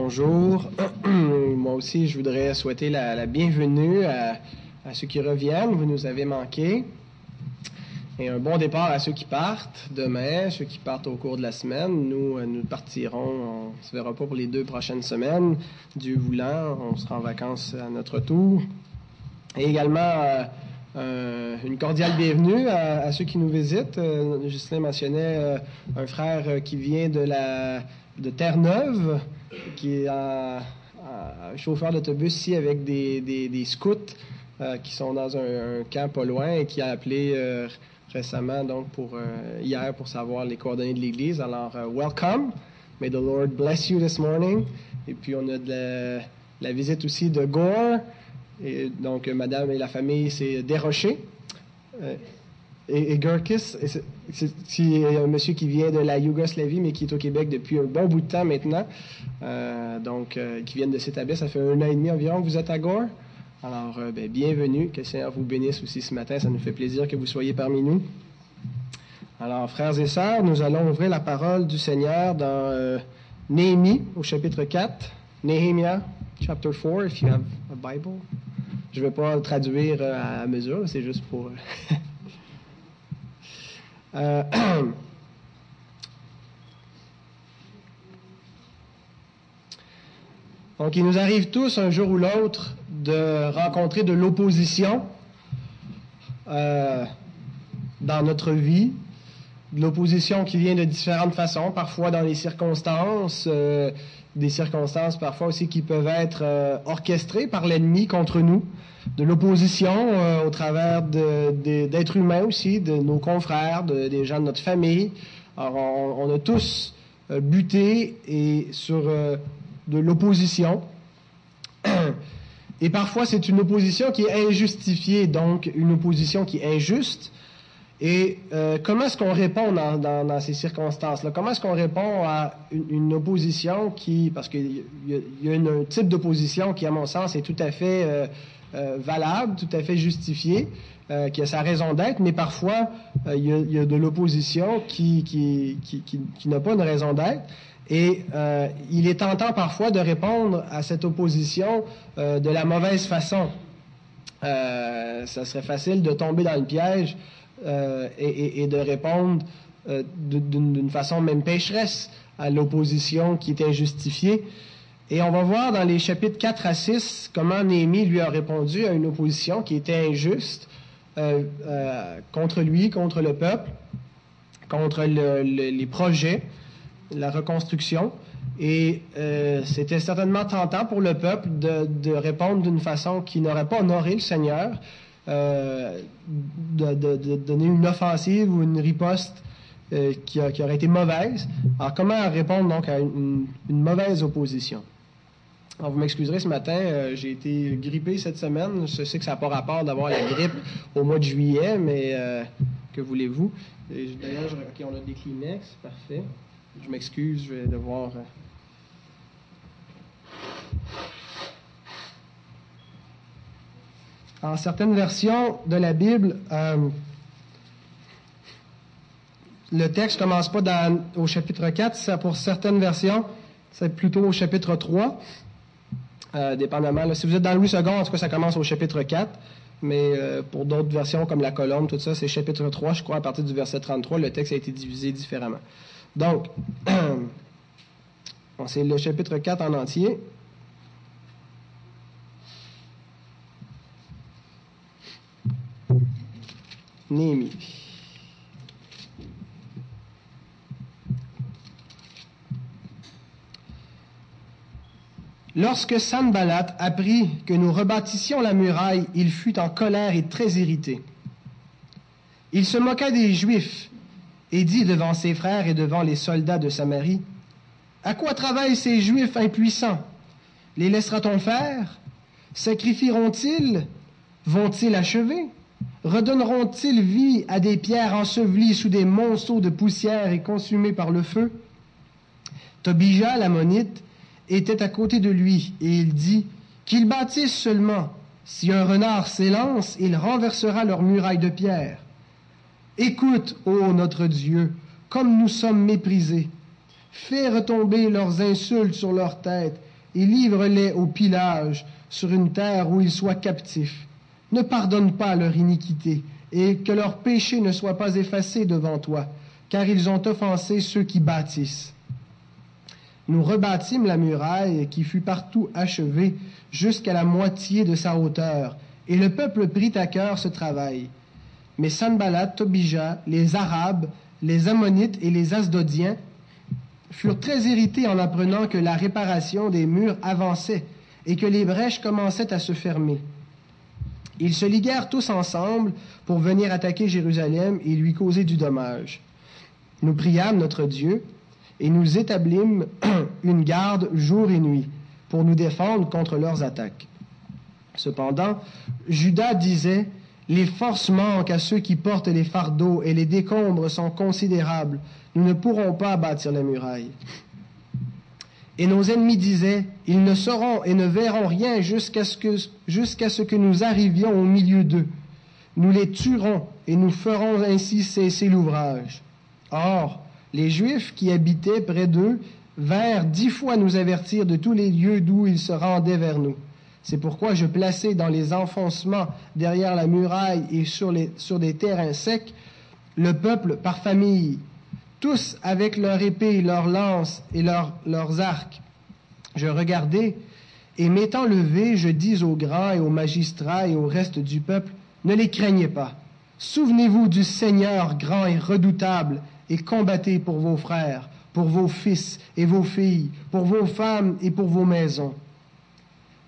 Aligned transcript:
Bonjour. 0.00 0.70
Moi 1.04 1.74
aussi, 1.74 2.06
je 2.06 2.16
voudrais 2.16 2.54
souhaiter 2.54 2.88
la, 2.88 3.26
bienvenue 3.26 4.04
à, 4.04 4.36
ceux 4.92 5.08
qui 5.08 5.20
reviennent. 5.20 5.72
Vous 5.72 5.86
nous 5.86 6.06
avez 6.06 6.24
manqué. 6.24 6.84
Et 8.20 8.28
un 8.28 8.38
bon 8.38 8.58
départ 8.58 8.92
à 8.92 9.00
ceux 9.00 9.10
qui 9.10 9.24
partent 9.24 9.90
demain, 9.90 10.50
ceux 10.50 10.66
qui 10.66 10.78
partent 10.78 11.08
au 11.08 11.16
cours 11.16 11.36
de 11.36 11.42
la 11.42 11.50
semaine. 11.50 12.08
Nous, 12.08 12.38
euh, 12.38 12.46
nous 12.46 12.62
partirons, 12.62 13.72
on 13.72 13.82
se 13.82 13.90
verra 13.92 14.14
pas 14.14 14.24
pour 14.24 14.36
les 14.36 14.46
deux 14.46 14.62
prochaines 14.62 15.02
semaines. 15.02 15.56
Dieu 15.96 16.16
voulant, 16.16 16.78
on 16.92 16.96
sera 16.96 17.16
en 17.16 17.20
vacances 17.20 17.74
à 17.74 17.90
notre 17.90 18.20
tour. 18.20 18.62
Et 19.56 19.64
également, 19.64 19.98
euh, 19.98 20.44
euh, 20.94 21.56
une 21.64 21.76
cordiale 21.76 22.12
bienvenue 22.16 22.68
à, 22.68 23.10
ceux 23.10 23.24
qui 23.24 23.36
nous 23.36 23.48
visitent. 23.48 24.00
Justin 24.46 24.78
mentionnait 24.78 25.56
un 25.96 26.06
frère 26.06 26.62
qui 26.62 26.76
vient 26.76 27.08
de 27.08 28.30
Terre-Neuve, 28.30 29.20
qui 29.76 30.02
est 30.02 30.08
un, 30.08 30.60
chauffeur 31.56 31.92
d'autobus 31.92 32.34
ici 32.36 32.54
avec 32.54 32.84
des, 32.84 33.20
des, 33.20 33.64
scouts 33.64 34.14
euh, 34.60 34.76
qui 34.78 34.94
sont 34.94 35.14
dans 35.14 35.36
un, 35.36 35.84
camp 35.90 36.12
pas 36.12 36.24
loin 36.24 36.52
et 36.52 36.66
qui 36.66 36.80
a 36.80 36.90
appelé 36.90 37.32
euh, 37.34 37.68
récemment, 38.12 38.64
donc 38.64 38.88
pour 38.90 39.10
euh, 39.14 39.60
hier, 39.62 39.94
pour 39.94 40.08
savoir 40.08 40.44
les 40.44 40.56
coordonnées 40.56 40.94
de 40.94 41.00
l'Église. 41.00 41.40
Alors, 41.40 41.72
welcome. 41.94 42.50
May 43.00 43.10
the 43.10 43.14
Lord 43.14 43.48
bless 43.48 43.88
you 43.90 44.00
this 44.00 44.18
morning. 44.18 44.64
Et 45.06 45.14
puis, 45.14 45.34
on 45.34 45.48
a 45.48 45.58
la, 46.60 46.72
visite 46.72 47.04
aussi 47.04 47.30
de 47.30 47.44
Gore. 47.44 48.00
Et 48.62 48.90
donc, 48.90 49.28
madame 49.28 49.70
et 49.70 49.78
la 49.78 49.88
famille, 49.88 50.30
c'est 50.30 50.62
Desrochers 50.62 51.18
et, 52.88 53.12
et 53.12 53.18
Gurkis, 53.18 53.76
c'est 54.32 55.16
un 55.16 55.26
monsieur 55.26 55.54
qui 55.54 55.66
vient 55.68 55.90
de 55.90 55.98
la 55.98 56.18
Yougoslavie, 56.18 56.80
mais 56.80 56.92
qui 56.92 57.04
est 57.04 57.12
au 57.12 57.16
Québec 57.16 57.48
depuis 57.48 57.78
un 57.78 57.84
bon 57.84 58.06
bout 58.06 58.20
de 58.20 58.26
temps 58.26 58.44
maintenant. 58.44 58.86
Euh, 59.42 59.98
donc, 59.98 60.36
euh, 60.36 60.62
qui 60.64 60.76
vient 60.78 60.86
de 60.86 60.98
s'établir. 60.98 61.36
Ça 61.36 61.48
fait 61.48 61.60
un 61.60 61.80
an 61.80 61.86
et 61.86 61.94
demi 61.94 62.10
environ 62.10 62.40
que 62.42 62.46
vous 62.46 62.58
êtes 62.58 62.68
à 62.70 62.78
Gore. 62.78 63.06
Alors, 63.62 63.98
euh, 63.98 64.12
ben, 64.12 64.30
bienvenue. 64.30 64.90
Que 64.90 64.98
le 64.98 65.04
Seigneur 65.04 65.32
vous 65.32 65.42
bénisse 65.42 65.82
aussi 65.82 66.02
ce 66.02 66.12
matin. 66.12 66.38
Ça 66.38 66.50
nous 66.50 66.58
fait 66.58 66.72
plaisir 66.72 67.08
que 67.08 67.16
vous 67.16 67.26
soyez 67.26 67.54
parmi 67.54 67.82
nous. 67.82 68.02
Alors, 69.40 69.70
frères 69.70 69.98
et 69.98 70.06
sœurs, 70.06 70.42
nous 70.42 70.60
allons 70.60 70.90
ouvrir 70.90 71.08
la 71.08 71.20
parole 71.20 71.66
du 71.66 71.78
Seigneur 71.78 72.34
dans 72.34 73.00
Néhémie, 73.48 74.02
au 74.16 74.22
chapitre 74.22 74.64
4. 74.64 75.10
Nehemiah, 75.44 76.02
chapter 76.40 76.70
4, 76.72 77.06
if 77.06 77.22
you 77.22 77.28
have 77.28 77.42
a 77.72 77.92
Bible. 77.92 78.18
Je 78.92 79.00
ne 79.00 79.06
vais 79.06 79.12
pas 79.12 79.38
traduire 79.40 80.02
à 80.02 80.46
mesure, 80.46 80.82
c'est 80.86 81.02
juste 81.02 81.22
pour... 81.30 81.50
Euh, 84.18 84.42
donc, 90.78 90.96
il 90.96 91.04
nous 91.04 91.18
arrive 91.18 91.50
tous, 91.50 91.78
un 91.78 91.90
jour 91.90 92.08
ou 92.10 92.18
l'autre, 92.18 92.74
de 92.88 93.50
rencontrer 93.52 94.02
de 94.02 94.12
l'opposition 94.12 95.02
euh, 96.48 97.04
dans 98.00 98.22
notre 98.22 98.50
vie, 98.52 98.92
de 99.72 99.82
l'opposition 99.82 100.44
qui 100.44 100.56
vient 100.56 100.74
de 100.74 100.84
différentes 100.84 101.34
façons, 101.34 101.70
parfois 101.70 102.10
dans 102.10 102.22
les 102.22 102.34
circonstances, 102.34 103.44
euh, 103.46 103.92
des 104.36 104.50
circonstances 104.50 105.18
parfois 105.18 105.48
aussi 105.48 105.68
qui 105.68 105.82
peuvent 105.82 106.06
être 106.06 106.44
orchestrées 106.84 107.46
par 107.46 107.66
l'ennemi 107.66 108.06
contre 108.06 108.40
nous 108.40 108.62
de 109.16 109.24
l'opposition 109.24 110.12
euh, 110.12 110.44
au 110.46 110.50
travers 110.50 111.02
d'êtres 111.02 112.16
humains 112.16 112.42
aussi, 112.42 112.80
de 112.80 112.92
nos 112.92 113.18
confrères, 113.18 113.84
des 113.84 114.24
gens 114.24 114.40
de 114.40 114.44
notre 114.44 114.60
famille. 114.60 115.12
Alors, 115.56 115.74
on, 116.18 116.32
a 116.32 116.38
tous 116.38 116.94
euh, 117.30 117.40
buté 117.40 118.16
et 118.26 118.68
sur 118.72 119.02
euh, 119.06 119.36
de 119.88 119.98
l'opposition. 119.98 120.82
Et 122.80 122.90
parfois, 122.90 123.26
c'est 123.26 123.48
une 123.48 123.58
opposition 123.60 124.12
qui 124.12 124.22
est 124.22 124.46
injustifiée, 124.46 125.26
donc 125.26 125.68
une 125.74 125.92
opposition 125.92 126.44
qui 126.44 126.58
est 126.58 126.76
injuste. 126.76 127.32
Et 128.00 128.38
comment 128.84 129.06
est-ce 129.06 129.16
qu'on 129.16 129.32
répond 129.32 129.72
dans, 129.72 130.40
ces 130.40 130.54
circonstances-là? 130.54 131.32
Comment 131.32 131.50
est-ce 131.50 131.60
qu'on 131.60 131.74
répond 131.74 132.22
à 132.24 132.54
une, 132.70 133.12
opposition 133.12 133.90
qui, 133.90 134.30
parce 134.32 134.48
qu'il 134.48 134.84
y, 135.08 135.48
a 135.48 135.52
un 135.52 135.84
type 135.88 136.08
d'opposition 136.08 136.74
qui, 136.74 136.86
à 136.86 136.92
mon 136.92 137.06
sens, 137.06 137.34
est 137.34 137.42
tout 137.42 137.56
à 137.58 137.72
fait 137.72 138.28
euh, 138.74 138.98
valable, 139.00 139.56
tout 139.56 139.74
à 139.74 139.82
fait 139.82 139.96
justifié, 139.96 140.68
euh, 141.10 141.30
qui 141.30 141.40
a 141.40 141.46
sa 141.46 141.62
raison 141.62 141.94
d'être, 141.94 142.20
mais 142.20 142.32
parfois, 142.32 142.90
euh, 143.26 143.34
il 143.34 143.72
y, 143.72 143.78
a 143.78 143.86
de 143.86 143.96
l'opposition 143.96 144.82
qui, 144.86 145.24
qui, 145.24 145.78
qui, 145.82 146.02
qui 146.38 146.48
n'a 146.50 146.60
pas 146.60 146.76
de 146.76 146.82
raison 146.82 147.14
d'être. 147.14 147.40
Et 147.88 148.26
il 148.90 149.08
est 149.08 149.14
tentant 149.20 149.54
parfois 149.54 149.90
de 149.90 149.98
répondre 149.98 150.62
à 150.70 150.82
cette 150.82 151.06
opposition 151.06 151.84
de 152.18 152.50
la 152.50 152.66
mauvaise 152.66 153.06
façon. 153.06 153.48
ça 154.42 155.44
serait 155.46 155.62
facile 155.62 156.02
de 156.02 156.12
tomber 156.12 156.42
dans 156.42 156.56
le 156.56 156.66
piège 156.66 157.16
et, 157.66 158.62
et, 158.62 158.66
de 158.66 158.76
répondre 158.76 159.44
d'une 159.86 160.90
façon 160.90 161.20
même 161.20 161.42
pécheresse 161.42 162.10
à 162.38 162.50
l'opposition 162.50 163.36
qui 163.36 163.50
est 163.50 163.62
injustifiée. 163.62 164.44
Et 165.10 165.22
on 165.22 165.30
va 165.30 165.42
voir 165.42 165.72
dans 165.72 165.84
les 165.84 165.98
chapitres 165.98 166.38
4 166.38 166.66
à 166.66 166.74
6 166.74 167.30
comment 167.32 167.64
Néhémie 167.64 168.04
lui 168.04 168.20
a 168.20 168.28
répondu 168.28 168.86
à 168.86 168.92
une 168.92 169.06
opposition 169.06 169.62
qui 169.62 169.74
était 169.76 170.06
injuste 170.10 170.68
euh, 171.16 171.44
euh, 171.66 172.20
contre 172.30 172.60
lui, 172.60 172.90
contre 172.90 173.22
le 173.22 173.32
peuple, 173.32 173.70
contre 174.68 175.04
les 175.04 175.86
projets, 175.86 176.42
la 177.10 177.30
reconstruction. 177.30 178.12
Et 178.60 179.02
euh, 179.16 179.62
c'était 179.64 179.98
certainement 179.98 180.44
tentant 180.44 180.84
pour 180.84 181.00
le 181.00 181.14
peuple 181.14 181.48
de, 181.58 182.12
répondre 182.12 182.62
d'une 182.62 182.80
façon 182.80 183.22
qui 183.22 183.40
n'aurait 183.40 183.68
pas 183.68 183.80
honoré 183.80 184.14
le 184.14 184.20
Seigneur, 184.20 184.72
de, 185.28 187.36
donner 187.36 187.66
une 187.66 187.86
offensive 187.86 188.52
ou 188.52 188.62
une 188.62 188.80
riposte 188.80 189.42
qui, 190.24 190.40
aurait 190.40 190.76
été 190.76 190.88
mauvaise. 190.88 191.46
Alors 191.78 191.94
comment 191.94 192.30
répondre 192.30 192.68
donc 192.68 192.88
à 192.88 192.98
une 192.98 193.46
mauvaise 193.68 194.22
opposition? 194.22 194.82
Alors, 195.78 195.92
vous 195.92 195.98
m'excuserez, 196.00 196.40
ce 196.40 196.48
matin, 196.48 196.72
euh, 196.72 197.14
j'ai 197.14 197.30
été 197.30 197.78
grippé 197.80 198.18
cette 198.18 198.36
semaine. 198.36 198.88
Je 198.88 199.04
sais 199.04 199.16
que 199.16 199.24
ça 199.24 199.30
n'a 199.32 199.36
pas 199.36 199.46
rapport 199.46 199.84
d'avoir 199.84 200.10
la 200.10 200.28
grippe 200.28 200.54
au 200.96 201.04
mois 201.04 201.20
de 201.20 201.24
juillet, 201.24 201.78
mais 201.78 202.14
euh, 202.14 202.42
que 202.92 203.00
voulez-vous? 203.00 203.52
D'ailleurs, 203.88 204.54
OK, 204.54 204.86
on 204.90 204.96
a 204.96 205.00
des 205.00 205.12
Kleenex, 205.12 205.76
parfait. 205.80 206.24
Je 206.82 206.90
m'excuse, 206.90 207.44
je 207.44 207.54
vais 207.54 207.66
devoir... 207.68 208.10
Euh, 208.16 208.22
en 214.42 214.56
certaines 214.56 214.94
versions 214.94 215.58
de 215.66 215.76
la 215.76 215.92
Bible, 215.92 216.36
le 219.72 219.92
texte 219.92 220.18
commence 220.18 220.50
pas 220.50 220.60
dans, 220.60 221.00
au 221.16 221.26
chapitre 221.26 221.68
4, 221.68 222.18
pour 222.20 222.36
certaines 222.36 222.78
versions, 222.78 223.24
c'est 223.72 223.94
plutôt 223.94 224.20
au 224.20 224.32
chapitre 224.32 224.76
3. 224.76 225.20
Euh, 226.34 226.56
dépendamment. 226.56 227.14
si 227.14 227.26
vous 227.26 227.36
êtes 227.36 227.42
dans 227.42 227.54
Louis 227.54 227.70
II, 227.70 227.78
en 227.78 228.04
tout 228.04 228.12
cas, 228.12 228.18
ça 228.18 228.28
commence 228.28 228.56
au 228.56 228.62
chapitre 228.62 229.02
4. 229.02 229.30
Mais 229.80 230.12
euh, 230.14 230.42
pour 230.42 230.64
d'autres 230.64 230.88
versions 230.88 231.24
comme 231.24 231.40
la 231.40 231.52
colombe, 231.52 231.88
tout 231.88 231.98
ça, 231.98 232.14
c'est 232.14 232.28
chapitre 232.28 232.68
3, 232.68 232.94
je 232.94 233.02
crois, 233.02 233.16
à 233.16 233.20
partir 233.20 233.44
du 233.44 233.54
verset 233.54 233.80
33, 233.80 234.18
le 234.18 234.30
texte 234.30 234.52
a 234.52 234.56
été 234.56 234.72
divisé 234.72 235.12
différemment. 235.12 235.60
Donc, 236.16 236.48
c'est 238.66 238.84
le 238.84 238.96
chapitre 238.96 239.38
4 239.38 239.62
en 239.62 239.74
entier. 239.74 240.18
Lorsque 255.56 255.98
Sanballat 255.98 256.76
apprit 256.78 257.30
que 257.46 257.54
nous 257.54 257.72
rebâtissions 257.72 258.40
la 258.40 258.54
muraille, 258.54 259.06
il 259.14 259.30
fut 259.30 259.58
en 259.58 259.68
colère 259.68 260.14
et 260.14 260.24
très 260.24 260.52
irrité. 260.52 261.02
Il 262.52 262.64
se 262.64 262.78
moqua 262.78 263.10
des 263.10 263.34
Juifs 263.34 263.90
et 264.52 264.64
dit 264.64 264.84
devant 264.84 265.14
ses 265.14 265.34
frères 265.34 265.66
et 265.66 265.74
devant 265.74 266.02
les 266.02 266.16
soldats 266.16 266.58
de 266.58 266.68
Samarie, 266.68 267.20
À 268.04 268.14
quoi 268.14 268.34
travaillent 268.34 268.76
ces 268.76 269.00
Juifs 269.00 269.36
impuissants? 269.36 270.00
Les 270.76 270.88
laissera-t-on 270.88 271.38
faire? 271.38 271.98
Sacrifieront-ils? 272.54 273.86
Vont-ils 274.46 274.94
achever? 274.94 275.50
Redonneront-ils 276.08 277.02
vie 277.02 277.44
à 277.48 277.60
des 277.60 277.76
pierres 277.76 278.14
ensevelies 278.14 278.74
sous 278.74 278.88
des 278.88 279.04
monceaux 279.04 279.60
de 279.60 279.68
poussière 279.68 280.32
et 280.32 280.42
consumées 280.42 280.94
par 280.94 281.10
le 281.10 281.22
feu? 281.22 281.52
Tobija, 282.82 283.36
l'ammonite, 283.36 284.02
était 284.48 284.82
à 284.82 284.88
côté 284.88 285.20
de 285.20 285.28
lui, 285.28 285.74
et 285.82 285.98
il 285.98 286.14
dit, 286.14 286.46
Qu'ils 286.86 287.06
bâtissent 287.06 287.54
seulement. 287.54 288.14
Si 288.46 288.72
un 288.72 288.84
renard 288.84 289.26
s'élance, 289.26 289.98
il 290.00 290.16
renversera 290.16 290.86
leurs 290.86 291.02
murailles 291.02 291.36
de 291.36 291.50
pierre. 291.50 291.98
Écoute, 292.96 293.56
ô 293.66 293.92
notre 293.92 294.26
Dieu, 294.26 294.72
comme 295.10 295.38
nous 295.38 295.48
sommes 295.48 295.84
méprisés. 295.84 296.48
Fais 297.12 297.50
retomber 297.50 298.08
leurs 298.08 298.40
insultes 298.40 298.94
sur 298.94 299.12
leur 299.12 299.42
tête, 299.42 299.78
et 300.14 300.24
livre-les 300.24 300.92
au 300.92 301.06
pillage 301.06 301.84
sur 302.08 302.32
une 302.32 302.50
terre 302.50 302.90
où 302.90 303.02
ils 303.02 303.10
soient 303.10 303.34
captifs. 303.34 304.07
Ne 304.52 304.62
pardonne 304.62 305.12
pas 305.12 305.36
leur 305.36 305.56
iniquité, 305.56 306.22
et 306.52 306.76
que 306.76 306.92
leur 306.92 307.18
péché 307.18 307.60
ne 307.60 307.72
soit 307.72 307.98
pas 307.98 308.16
effacé 308.16 308.64
devant 308.64 308.98
toi, 308.98 309.26
car 309.68 309.86
ils 309.86 310.08
ont 310.08 310.26
offensé 310.26 310.80
ceux 310.80 311.02
qui 311.02 311.20
bâtissent. 311.20 311.92
Nous 313.28 313.42
rebâtîmes 313.42 314.06
la 314.06 314.16
muraille 314.16 314.88
qui 314.88 315.04
fut 315.04 315.20
partout 315.20 315.68
achevée 315.74 316.34
jusqu'à 316.70 317.12
la 317.12 317.24
moitié 317.24 317.84
de 317.84 317.94
sa 317.94 318.16
hauteur, 318.16 318.76
et 319.06 319.16
le 319.16 319.30
peuple 319.30 319.68
prit 319.68 319.92
à 319.96 320.06
cœur 320.06 320.38
ce 320.38 320.48
travail. 320.48 321.08
Mais 321.76 321.90
Sanballat, 321.90 322.46
Tobija, 322.46 323.20
les 323.26 323.54
Arabes, 323.54 324.06
les 324.42 324.68
Ammonites 324.68 325.18
et 325.22 325.30
les 325.30 325.54
Asdodiens 325.54 326.16
furent 327.10 327.40
très 327.40 327.62
irrités 327.62 328.06
en 328.06 328.18
apprenant 328.18 328.66
que 328.66 328.78
la 328.78 328.94
réparation 328.94 329.70
des 329.70 329.86
murs 329.86 330.16
avançait 330.22 330.84
et 331.26 331.36
que 331.36 331.46
les 331.46 331.64
brèches 331.64 332.00
commençaient 332.00 332.52
à 332.52 332.58
se 332.58 332.72
fermer. 332.72 333.18
Ils 334.40 334.54
se 334.54 334.66
liguèrent 334.66 335.08
tous 335.08 335.30
ensemble 335.30 335.92
pour 336.26 336.38
venir 336.38 336.72
attaquer 336.72 337.08
Jérusalem 337.08 337.80
et 337.84 337.94
lui 337.94 338.14
causer 338.14 338.44
du 338.44 338.56
dommage. 338.56 339.20
Nous 340.02 340.14
priâmes 340.14 340.58
notre 340.58 340.84
Dieu 340.84 341.24
et 341.80 341.90
nous 341.90 342.18
établîmes 342.18 342.86
une 343.42 343.64
garde 343.64 344.08
jour 344.14 344.50
et 344.50 344.60
nuit 344.60 344.88
pour 345.28 345.44
nous 345.44 345.54
défendre 345.54 346.08
contre 346.08 346.36
leurs 346.36 346.62
attaques. 346.62 347.06
Cependant, 347.96 348.60
Judas 349.08 349.54
disait, 349.54 350.08
Les 350.48 350.66
forces 350.66 351.10
manquent 351.10 351.50
à 351.50 351.58
ceux 351.58 351.80
qui 351.80 351.96
portent 351.96 352.28
les 352.28 352.44
fardeaux 352.44 353.02
et 353.02 353.12
les 353.12 353.26
décombres 353.26 353.90
sont 353.90 354.10
considérables. 354.10 355.00
Nous 355.34 355.44
ne 355.44 355.52
pourrons 355.52 355.92
pas 355.94 356.16
bâtir 356.16 356.52
la 356.52 356.62
muraille. 356.62 357.10
Et 358.78 358.86
nos 358.86 359.02
ennemis 359.02 359.36
disaient, 359.36 359.84
Ils 360.06 360.22
ne 360.22 360.34
sauront 360.34 360.84
et 360.84 360.94
ne 360.94 361.06
verront 361.06 361.46
rien 361.46 361.80
jusqu'à 361.80 362.24
ce 362.24 362.36
que, 362.36 362.56
jusqu'à 362.86 363.28
ce 363.28 363.42
que 363.42 363.56
nous 363.56 363.82
arrivions 363.82 364.30
au 364.30 364.44
milieu 364.44 364.84
d'eux. 364.84 365.06
Nous 365.76 365.90
les 365.90 366.10
tuerons 366.10 366.66
et 366.86 366.96
nous 366.96 367.10
ferons 367.10 367.62
ainsi 367.62 368.02
cesser 368.02 368.48
l'ouvrage. 368.48 369.22
Or, 369.70 370.20
les 370.52 370.70
Juifs 370.70 371.14
qui 371.14 371.30
habitaient 371.30 371.80
près 371.80 372.06
d'eux 372.06 372.40
vinrent 372.76 373.24
dix 373.24 373.50
fois 373.50 373.76
nous 373.76 373.96
avertir 373.96 374.46
de 374.46 374.56
tous 374.56 374.72
les 374.72 374.90
lieux 374.90 375.20
d'où 375.20 375.46
ils 375.46 375.58
se 375.58 375.72
rendaient 375.72 376.16
vers 376.16 376.38
nous. 376.38 376.56
C'est 377.02 377.18
pourquoi 377.18 377.54
je 377.54 377.66
plaçai 377.66 378.14
dans 378.14 378.28
les 378.28 378.52
enfoncements 378.52 379.28
derrière 379.56 379.94
la 379.94 380.06
muraille 380.06 380.64
et 380.70 380.84
sur, 380.84 381.12
sur 381.36 381.58
des 381.58 381.74
terrains 381.74 382.12
secs 382.12 382.52
le 383.16 383.32
peuple 383.32 383.76
par 383.76 383.98
famille, 383.98 384.58
tous 385.20 385.56
avec 385.62 385.96
leur 385.96 386.20
épée, 386.22 386.62
leurs 386.62 386.86
lances 386.86 387.42
et 387.54 387.62
leurs 387.62 388.40
arcs. 388.40 388.80
Je 389.56 389.66
regardai, 389.66 390.36
et 390.98 391.08
m'étant 391.08 391.44
levé, 391.44 391.96
je 391.96 392.08
dis 392.08 392.42
aux 392.42 392.56
grands 392.56 392.92
et 392.92 393.00
aux 393.00 393.10
magistrats 393.10 393.86
et 393.86 393.94
au 393.94 394.06
reste 394.06 394.38
du 394.38 394.60
peuple, 394.60 394.92
ne 395.24 395.34
les 395.34 395.48
craignez 395.48 395.88
pas. 395.88 396.14
Souvenez-vous 396.58 397.28
du 397.28 397.44
Seigneur 397.44 398.16
grand 398.18 398.46
et 398.46 398.58
redoutable, 398.58 399.42
et 399.70 399.78
combattez 399.78 400.38
pour 400.38 400.58
vos 400.58 400.76
frères, 400.76 401.28
pour 401.52 401.66
vos 401.66 401.88
fils 401.88 402.38
et 402.56 402.64
vos 402.64 402.82
filles, 402.82 403.30
pour 403.50 403.64
vos 403.64 403.86
femmes 403.86 404.36
et 404.42 404.50
pour 404.50 404.66
vos 404.66 404.84
maisons. 404.84 405.34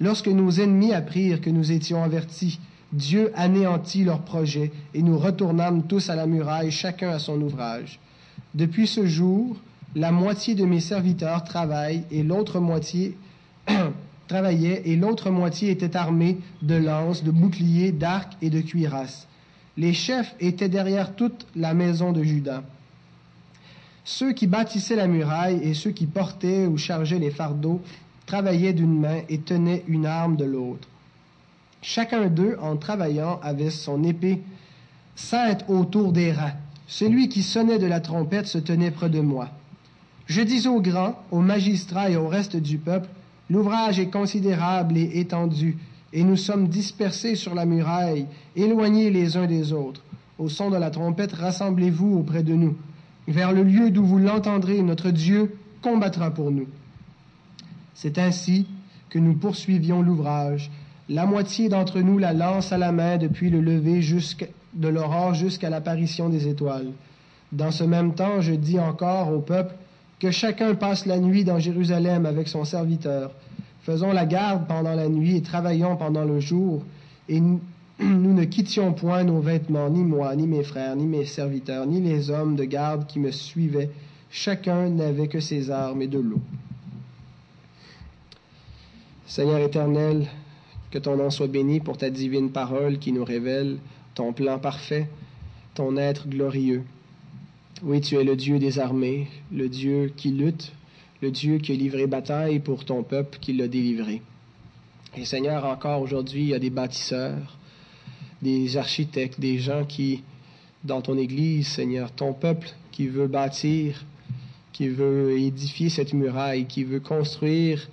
Lorsque 0.00 0.28
nos 0.28 0.50
ennemis 0.50 0.94
apprirent 0.94 1.40
que 1.40 1.50
nous 1.50 1.72
étions 1.72 2.02
avertis, 2.02 2.58
Dieu 2.92 3.30
anéantit 3.36 4.04
leurs 4.04 4.22
projets, 4.22 4.72
et 4.94 5.02
nous 5.02 5.18
retournâmes 5.18 5.84
tous 5.84 6.10
à 6.10 6.16
la 6.16 6.26
muraille, 6.26 6.72
chacun 6.72 7.10
à 7.10 7.18
son 7.18 7.40
ouvrage. 7.40 8.00
Depuis 8.54 8.86
ce 8.86 9.06
jour, 9.06 9.56
la 9.94 10.12
moitié 10.12 10.54
de 10.54 10.64
mes 10.64 10.80
serviteurs 10.80 11.44
travaillent 11.44 12.04
et 12.10 12.22
l'autre 12.22 12.60
moitié 12.60 13.16
travaillait 14.28 14.82
et 14.84 14.96
l'autre 14.96 15.30
moitié 15.30 15.70
était 15.70 15.96
armée 15.96 16.38
de 16.62 16.74
lances, 16.74 17.22
de 17.22 17.30
boucliers, 17.30 17.92
d'arcs 17.92 18.36
et 18.42 18.50
de 18.50 18.60
cuirasses. 18.60 19.26
Les 19.76 19.92
chefs 19.92 20.34
étaient 20.40 20.68
derrière 20.68 21.14
toute 21.14 21.46
la 21.54 21.74
maison 21.74 22.12
de 22.12 22.22
Judas. 22.22 22.62
Ceux 24.04 24.32
qui 24.32 24.46
bâtissaient 24.46 24.96
la 24.96 25.06
muraille 25.06 25.60
et 25.62 25.74
ceux 25.74 25.90
qui 25.90 26.06
portaient 26.06 26.66
ou 26.66 26.76
chargeaient 26.76 27.18
les 27.18 27.30
fardeaux 27.30 27.80
travaillaient 28.26 28.72
d'une 28.72 28.98
main 28.98 29.20
et 29.28 29.38
tenaient 29.38 29.84
une 29.86 30.06
arme 30.06 30.36
de 30.36 30.44
l'autre. 30.44 30.88
Chacun 31.82 32.26
d'eux, 32.26 32.56
en 32.60 32.76
travaillant, 32.76 33.40
avait 33.42 33.70
son 33.70 34.02
épée 34.02 34.42
sainte 35.14 35.64
autour 35.68 36.12
des 36.12 36.32
reins. 36.32 36.54
Celui 36.90 37.28
qui 37.28 37.44
sonnait 37.44 37.78
de 37.78 37.86
la 37.86 38.00
trompette 38.00 38.48
se 38.48 38.58
tenait 38.58 38.90
près 38.90 39.08
de 39.08 39.20
moi. 39.20 39.48
Je 40.26 40.40
dis 40.40 40.66
aux 40.66 40.80
grands, 40.80 41.14
aux 41.30 41.38
magistrats 41.38 42.10
et 42.10 42.16
au 42.16 42.26
reste 42.26 42.56
du 42.56 42.78
peuple, 42.78 43.08
l'ouvrage 43.48 44.00
est 44.00 44.10
considérable 44.10 44.98
et 44.98 45.20
étendu, 45.20 45.78
et 46.12 46.24
nous 46.24 46.36
sommes 46.36 46.66
dispersés 46.66 47.36
sur 47.36 47.54
la 47.54 47.64
muraille, 47.64 48.26
éloignés 48.56 49.10
les 49.10 49.36
uns 49.36 49.46
des 49.46 49.72
autres. 49.72 50.02
Au 50.36 50.48
son 50.48 50.68
de 50.68 50.76
la 50.76 50.90
trompette, 50.90 51.32
rassemblez-vous 51.32 52.18
auprès 52.18 52.42
de 52.42 52.54
nous. 52.54 52.76
Vers 53.28 53.52
le 53.52 53.62
lieu 53.62 53.92
d'où 53.92 54.04
vous 54.04 54.18
l'entendrez, 54.18 54.82
notre 54.82 55.10
Dieu 55.10 55.54
combattra 55.82 56.32
pour 56.32 56.50
nous. 56.50 56.66
C'est 57.94 58.18
ainsi 58.18 58.66
que 59.10 59.20
nous 59.20 59.34
poursuivions 59.34 60.02
l'ouvrage, 60.02 60.72
la 61.08 61.24
moitié 61.24 61.68
d'entre 61.68 62.00
nous 62.00 62.18
la 62.18 62.32
lance 62.32 62.72
à 62.72 62.78
la 62.78 62.90
main 62.90 63.16
depuis 63.16 63.48
le 63.48 63.60
lever 63.60 64.02
de 64.74 64.88
l'aurore 64.88 65.34
jusqu'à 65.34 65.70
l'apparition 65.70 66.28
des 66.28 66.48
étoiles. 66.48 66.92
Dans 67.52 67.70
ce 67.70 67.84
même 67.84 68.14
temps, 68.14 68.40
je 68.40 68.52
dis 68.52 68.78
encore 68.78 69.32
au 69.32 69.40
peuple 69.40 69.74
que 70.20 70.30
chacun 70.30 70.74
passe 70.74 71.06
la 71.06 71.18
nuit 71.18 71.44
dans 71.44 71.58
Jérusalem 71.58 72.26
avec 72.26 72.46
son 72.48 72.64
serviteur. 72.64 73.32
Faisons 73.82 74.12
la 74.12 74.26
garde 74.26 74.66
pendant 74.68 74.94
la 74.94 75.08
nuit 75.08 75.36
et 75.36 75.42
travaillons 75.42 75.96
pendant 75.96 76.24
le 76.24 76.38
jour, 76.38 76.84
et 77.28 77.40
nous, 77.40 77.60
ne 78.00 78.44
quittions 78.44 78.92
point 78.92 79.24
nos 79.24 79.40
vêtements, 79.40 79.88
ni 79.88 80.04
moi, 80.04 80.34
ni 80.36 80.46
mes 80.46 80.62
frères, 80.62 80.96
ni 80.96 81.06
mes 81.06 81.24
serviteurs, 81.24 81.86
ni 81.86 82.00
les 82.00 82.30
hommes 82.30 82.56
de 82.56 82.64
garde 82.64 83.06
qui 83.06 83.18
me 83.18 83.30
suivaient. 83.30 83.90
Chacun 84.30 84.90
n'avait 84.90 85.28
que 85.28 85.40
ses 85.40 85.70
armes 85.70 86.02
et 86.02 86.06
de 86.06 86.18
l'eau. 86.18 86.40
Seigneur 89.26 89.58
éternel, 89.58 90.26
que 90.90 90.98
ton 90.98 91.16
nom 91.16 91.30
soit 91.30 91.46
béni 91.46 91.80
pour 91.80 91.96
ta 91.96 92.10
divine 92.10 92.50
parole 92.50 92.98
qui 92.98 93.12
nous 93.12 93.24
révèle 93.24 93.78
ton 94.20 94.34
plan 94.34 94.58
parfait, 94.58 95.08
ton 95.72 95.96
être 95.96 96.28
glorieux. 96.28 96.82
Oui, 97.82 98.02
tu 98.02 98.16
es 98.16 98.22
le 98.22 98.36
Dieu 98.36 98.58
des 98.58 98.78
armées, 98.78 99.28
le 99.50 99.70
Dieu 99.70 100.12
qui 100.14 100.30
lutte, 100.30 100.72
le 101.22 101.30
Dieu 101.30 101.56
qui 101.56 101.72
a 101.72 101.74
livré 101.74 102.06
bataille 102.06 102.58
pour 102.58 102.84
ton 102.84 103.02
peuple, 103.02 103.38
qui 103.40 103.54
l'a 103.54 103.66
délivré. 103.66 104.20
Et 105.16 105.24
Seigneur, 105.24 105.64
encore 105.64 106.02
aujourd'hui, 106.02 106.42
il 106.42 106.48
y 106.48 106.54
a 106.54 106.58
des 106.58 106.68
bâtisseurs, 106.68 107.56
des 108.42 108.76
architectes, 108.76 109.40
des 109.40 109.58
gens 109.58 109.86
qui, 109.86 110.22
dans 110.84 111.00
ton 111.00 111.16
Église, 111.16 111.68
Seigneur, 111.68 112.12
ton 112.12 112.34
peuple 112.34 112.68
qui 112.92 113.06
veut 113.06 113.26
bâtir, 113.26 114.04
qui 114.74 114.88
veut 114.88 115.38
édifier 115.38 115.88
cette 115.88 116.12
muraille, 116.12 116.66
qui 116.66 116.84
veut 116.84 117.00
construire 117.00 117.88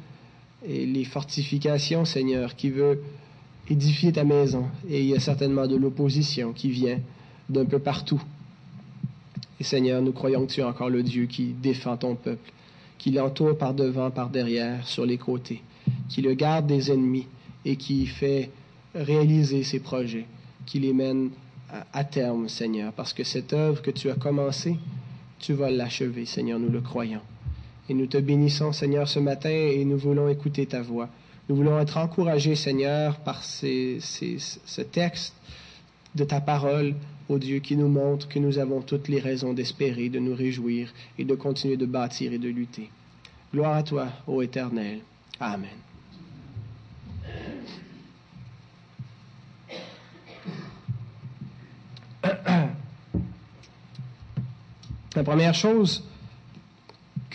les 0.68 1.06
fortifications, 1.06 2.04
Seigneur, 2.04 2.58
qui 2.58 2.70
veut 2.70 3.02
édifier 3.70 4.12
ta 4.12 4.24
maison. 4.24 4.66
Et 4.90 5.02
il 5.02 5.08
y 5.08 5.16
a 5.16 5.20
certainement 5.20 5.68
de 5.68 5.76
l'opposition 5.76 6.54
qui 6.54 6.70
vient 6.70 7.00
d'un 7.50 7.66
peu 7.66 7.80
partout. 7.80 8.22
Et 9.60 9.64
Seigneur, 9.64 10.02
nous 10.02 10.12
croyons 10.12 10.46
que 10.46 10.52
tu 10.52 10.62
es 10.62 10.64
encore 10.64 10.90
le 10.90 11.04
Dieu 11.04 11.26
qui 11.26 11.48
défend 11.48 11.98
ton 11.98 12.16
peuple, 12.16 12.52
qui 12.98 13.12
l'entoure 13.12 13.58
par 13.58 13.74
devant, 13.74 14.12
par 14.12 14.30
derrière, 14.30 14.86
sur 14.88 15.06
les 15.06 15.18
côtés, 15.18 15.62
qui 16.10 16.22
le 16.22 16.34
garde 16.34 16.68
des 16.68 16.92
ennemis 16.92 17.28
et 17.66 17.76
qui 17.76 18.06
fait 18.06 18.52
réaliser 18.94 19.64
ses 19.64 19.80
projets, 19.80 20.26
qui 20.66 20.80
les 20.80 20.94
mène 20.94 21.30
à, 21.94 22.04
terme, 22.04 22.48
Seigneur, 22.48 22.94
parce 22.94 23.14
que 23.14 23.24
cette 23.24 23.52
œuvre 23.52 23.82
que 23.82 23.92
tu 23.92 24.10
as 24.10 24.16
commencée, 24.16 24.78
tu 25.40 25.54
vas 25.54 25.70
l'achever, 25.70 26.26
Seigneur, 26.26 26.60
nous 26.60 26.70
le 26.70 26.82
croyons. 26.82 27.22
Et 27.90 27.94
nous 27.94 28.08
te 28.08 28.18
bénissons, 28.18 28.72
Seigneur, 28.72 29.08
ce 29.08 29.20
matin 29.20 29.50
et 29.50 29.84
nous 29.86 29.98
voulons 29.98 30.30
écouter 30.30 30.66
ta 30.66 30.82
voix. 30.82 31.10
Nous 31.50 31.56
voulons 31.56 31.80
être 31.80 31.98
encouragés, 31.98 32.56
Seigneur, 32.56 33.20
par 33.20 33.44
ce 33.44 34.82
texte 34.82 35.34
de 36.16 36.24
ta 36.26 36.42
parole, 36.42 36.96
ô 37.30 37.38
Dieu, 37.40 37.60
qui 37.60 37.78
nous 37.78 37.88
montre 37.88 38.28
que 38.28 38.40
nous 38.40 38.58
avons 38.58 38.82
toutes 38.82 39.08
les 39.08 39.20
raisons 39.20 39.54
d'espérer, 39.54 40.10
de 40.10 40.20
nous 40.20 40.36
réjouir 40.36 40.94
et 41.18 41.24
de 41.24 41.36
continuer 41.36 41.78
de 41.78 41.86
bâtir 41.86 42.34
et 42.34 42.38
de 42.38 42.50
lutter. 42.50 42.90
Gloire 43.54 43.78
à 43.78 43.84
toi, 43.84 44.08
ô 44.28 44.42
Éternel. 44.42 45.00
Amen. 45.40 45.70
La 55.16 55.24
première 55.24 55.54
chose, 55.54 56.04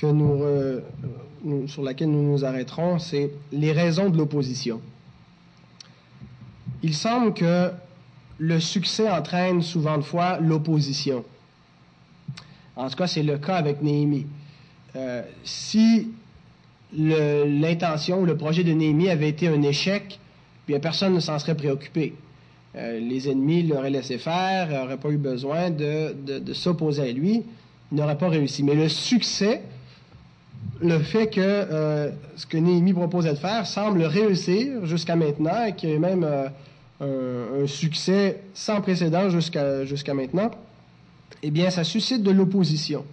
nous, 0.02 0.44
sur 1.66 1.82
laquelle 1.82 2.10
nous 2.10 2.22
nous 2.22 2.44
arrêterons, 2.44 2.98
c'est 2.98 3.30
les 3.52 3.72
raisons 3.72 4.10
de 4.10 4.16
l'opposition. 4.16 4.80
Il 6.82 6.94
semble 6.94 7.34
que 7.34 7.70
le 8.38 8.60
succès 8.60 9.10
entraîne 9.10 9.62
souvent 9.62 9.98
de 9.98 10.02
fois 10.02 10.38
l'opposition. 10.38 11.24
En 12.76 12.88
tout 12.88 12.96
cas, 12.96 13.06
c'est 13.06 13.22
le 13.22 13.38
cas 13.38 13.56
avec 13.56 13.82
Néhémie. 13.82 14.26
Euh, 14.96 15.22
si 15.44 16.08
l'intention 16.94 18.20
ou 18.20 18.26
le 18.26 18.36
projet 18.36 18.64
de 18.64 18.72
Néhémie 18.72 19.08
avait 19.08 19.28
été 19.28 19.48
un 19.48 19.62
échec, 19.62 20.18
personne 20.80 21.14
ne 21.14 21.20
s'en 21.20 21.38
serait 21.38 21.56
préoccupé. 21.56 22.14
Euh, 22.74 22.98
les 23.00 23.28
ennemis 23.28 23.62
l'auraient 23.64 23.90
laissé 23.90 24.18
faire, 24.18 24.68
n'auraient 24.68 24.96
pas 24.96 25.10
eu 25.10 25.18
besoin 25.18 25.70
de, 25.70 26.14
s'opposer 26.54 27.02
à 27.02 27.12
lui, 27.12 27.42
il 27.90 27.98
n'aurait 27.98 28.16
pas 28.16 28.28
réussi. 28.28 28.62
Mais 28.62 28.74
le 28.74 28.88
succès, 28.88 29.62
le 30.80 30.98
fait 30.98 31.28
que 31.28 31.40
euh, 31.40 32.10
ce 32.36 32.46
que 32.46 32.56
Néhémie 32.56 32.92
proposait 32.92 33.32
de 33.32 33.38
faire 33.38 33.66
semble 33.66 34.02
réussir 34.02 34.84
jusqu'à 34.84 35.16
maintenant 35.16 35.64
et 35.64 35.74
qu'il 35.74 35.90
y 35.90 35.94
a 35.94 35.98
même 35.98 36.24
un, 36.24 37.66
succès 37.66 38.42
sans 38.54 38.80
précédent 38.80 39.28
jusqu'à 39.28 39.84
jusqu'à 39.84 40.14
maintenant, 40.14 40.52
eh 41.42 41.50
bien, 41.50 41.70
ça 41.70 41.84
suscite 41.84 42.22
de 42.22 42.30
l'opposition. 42.30 43.04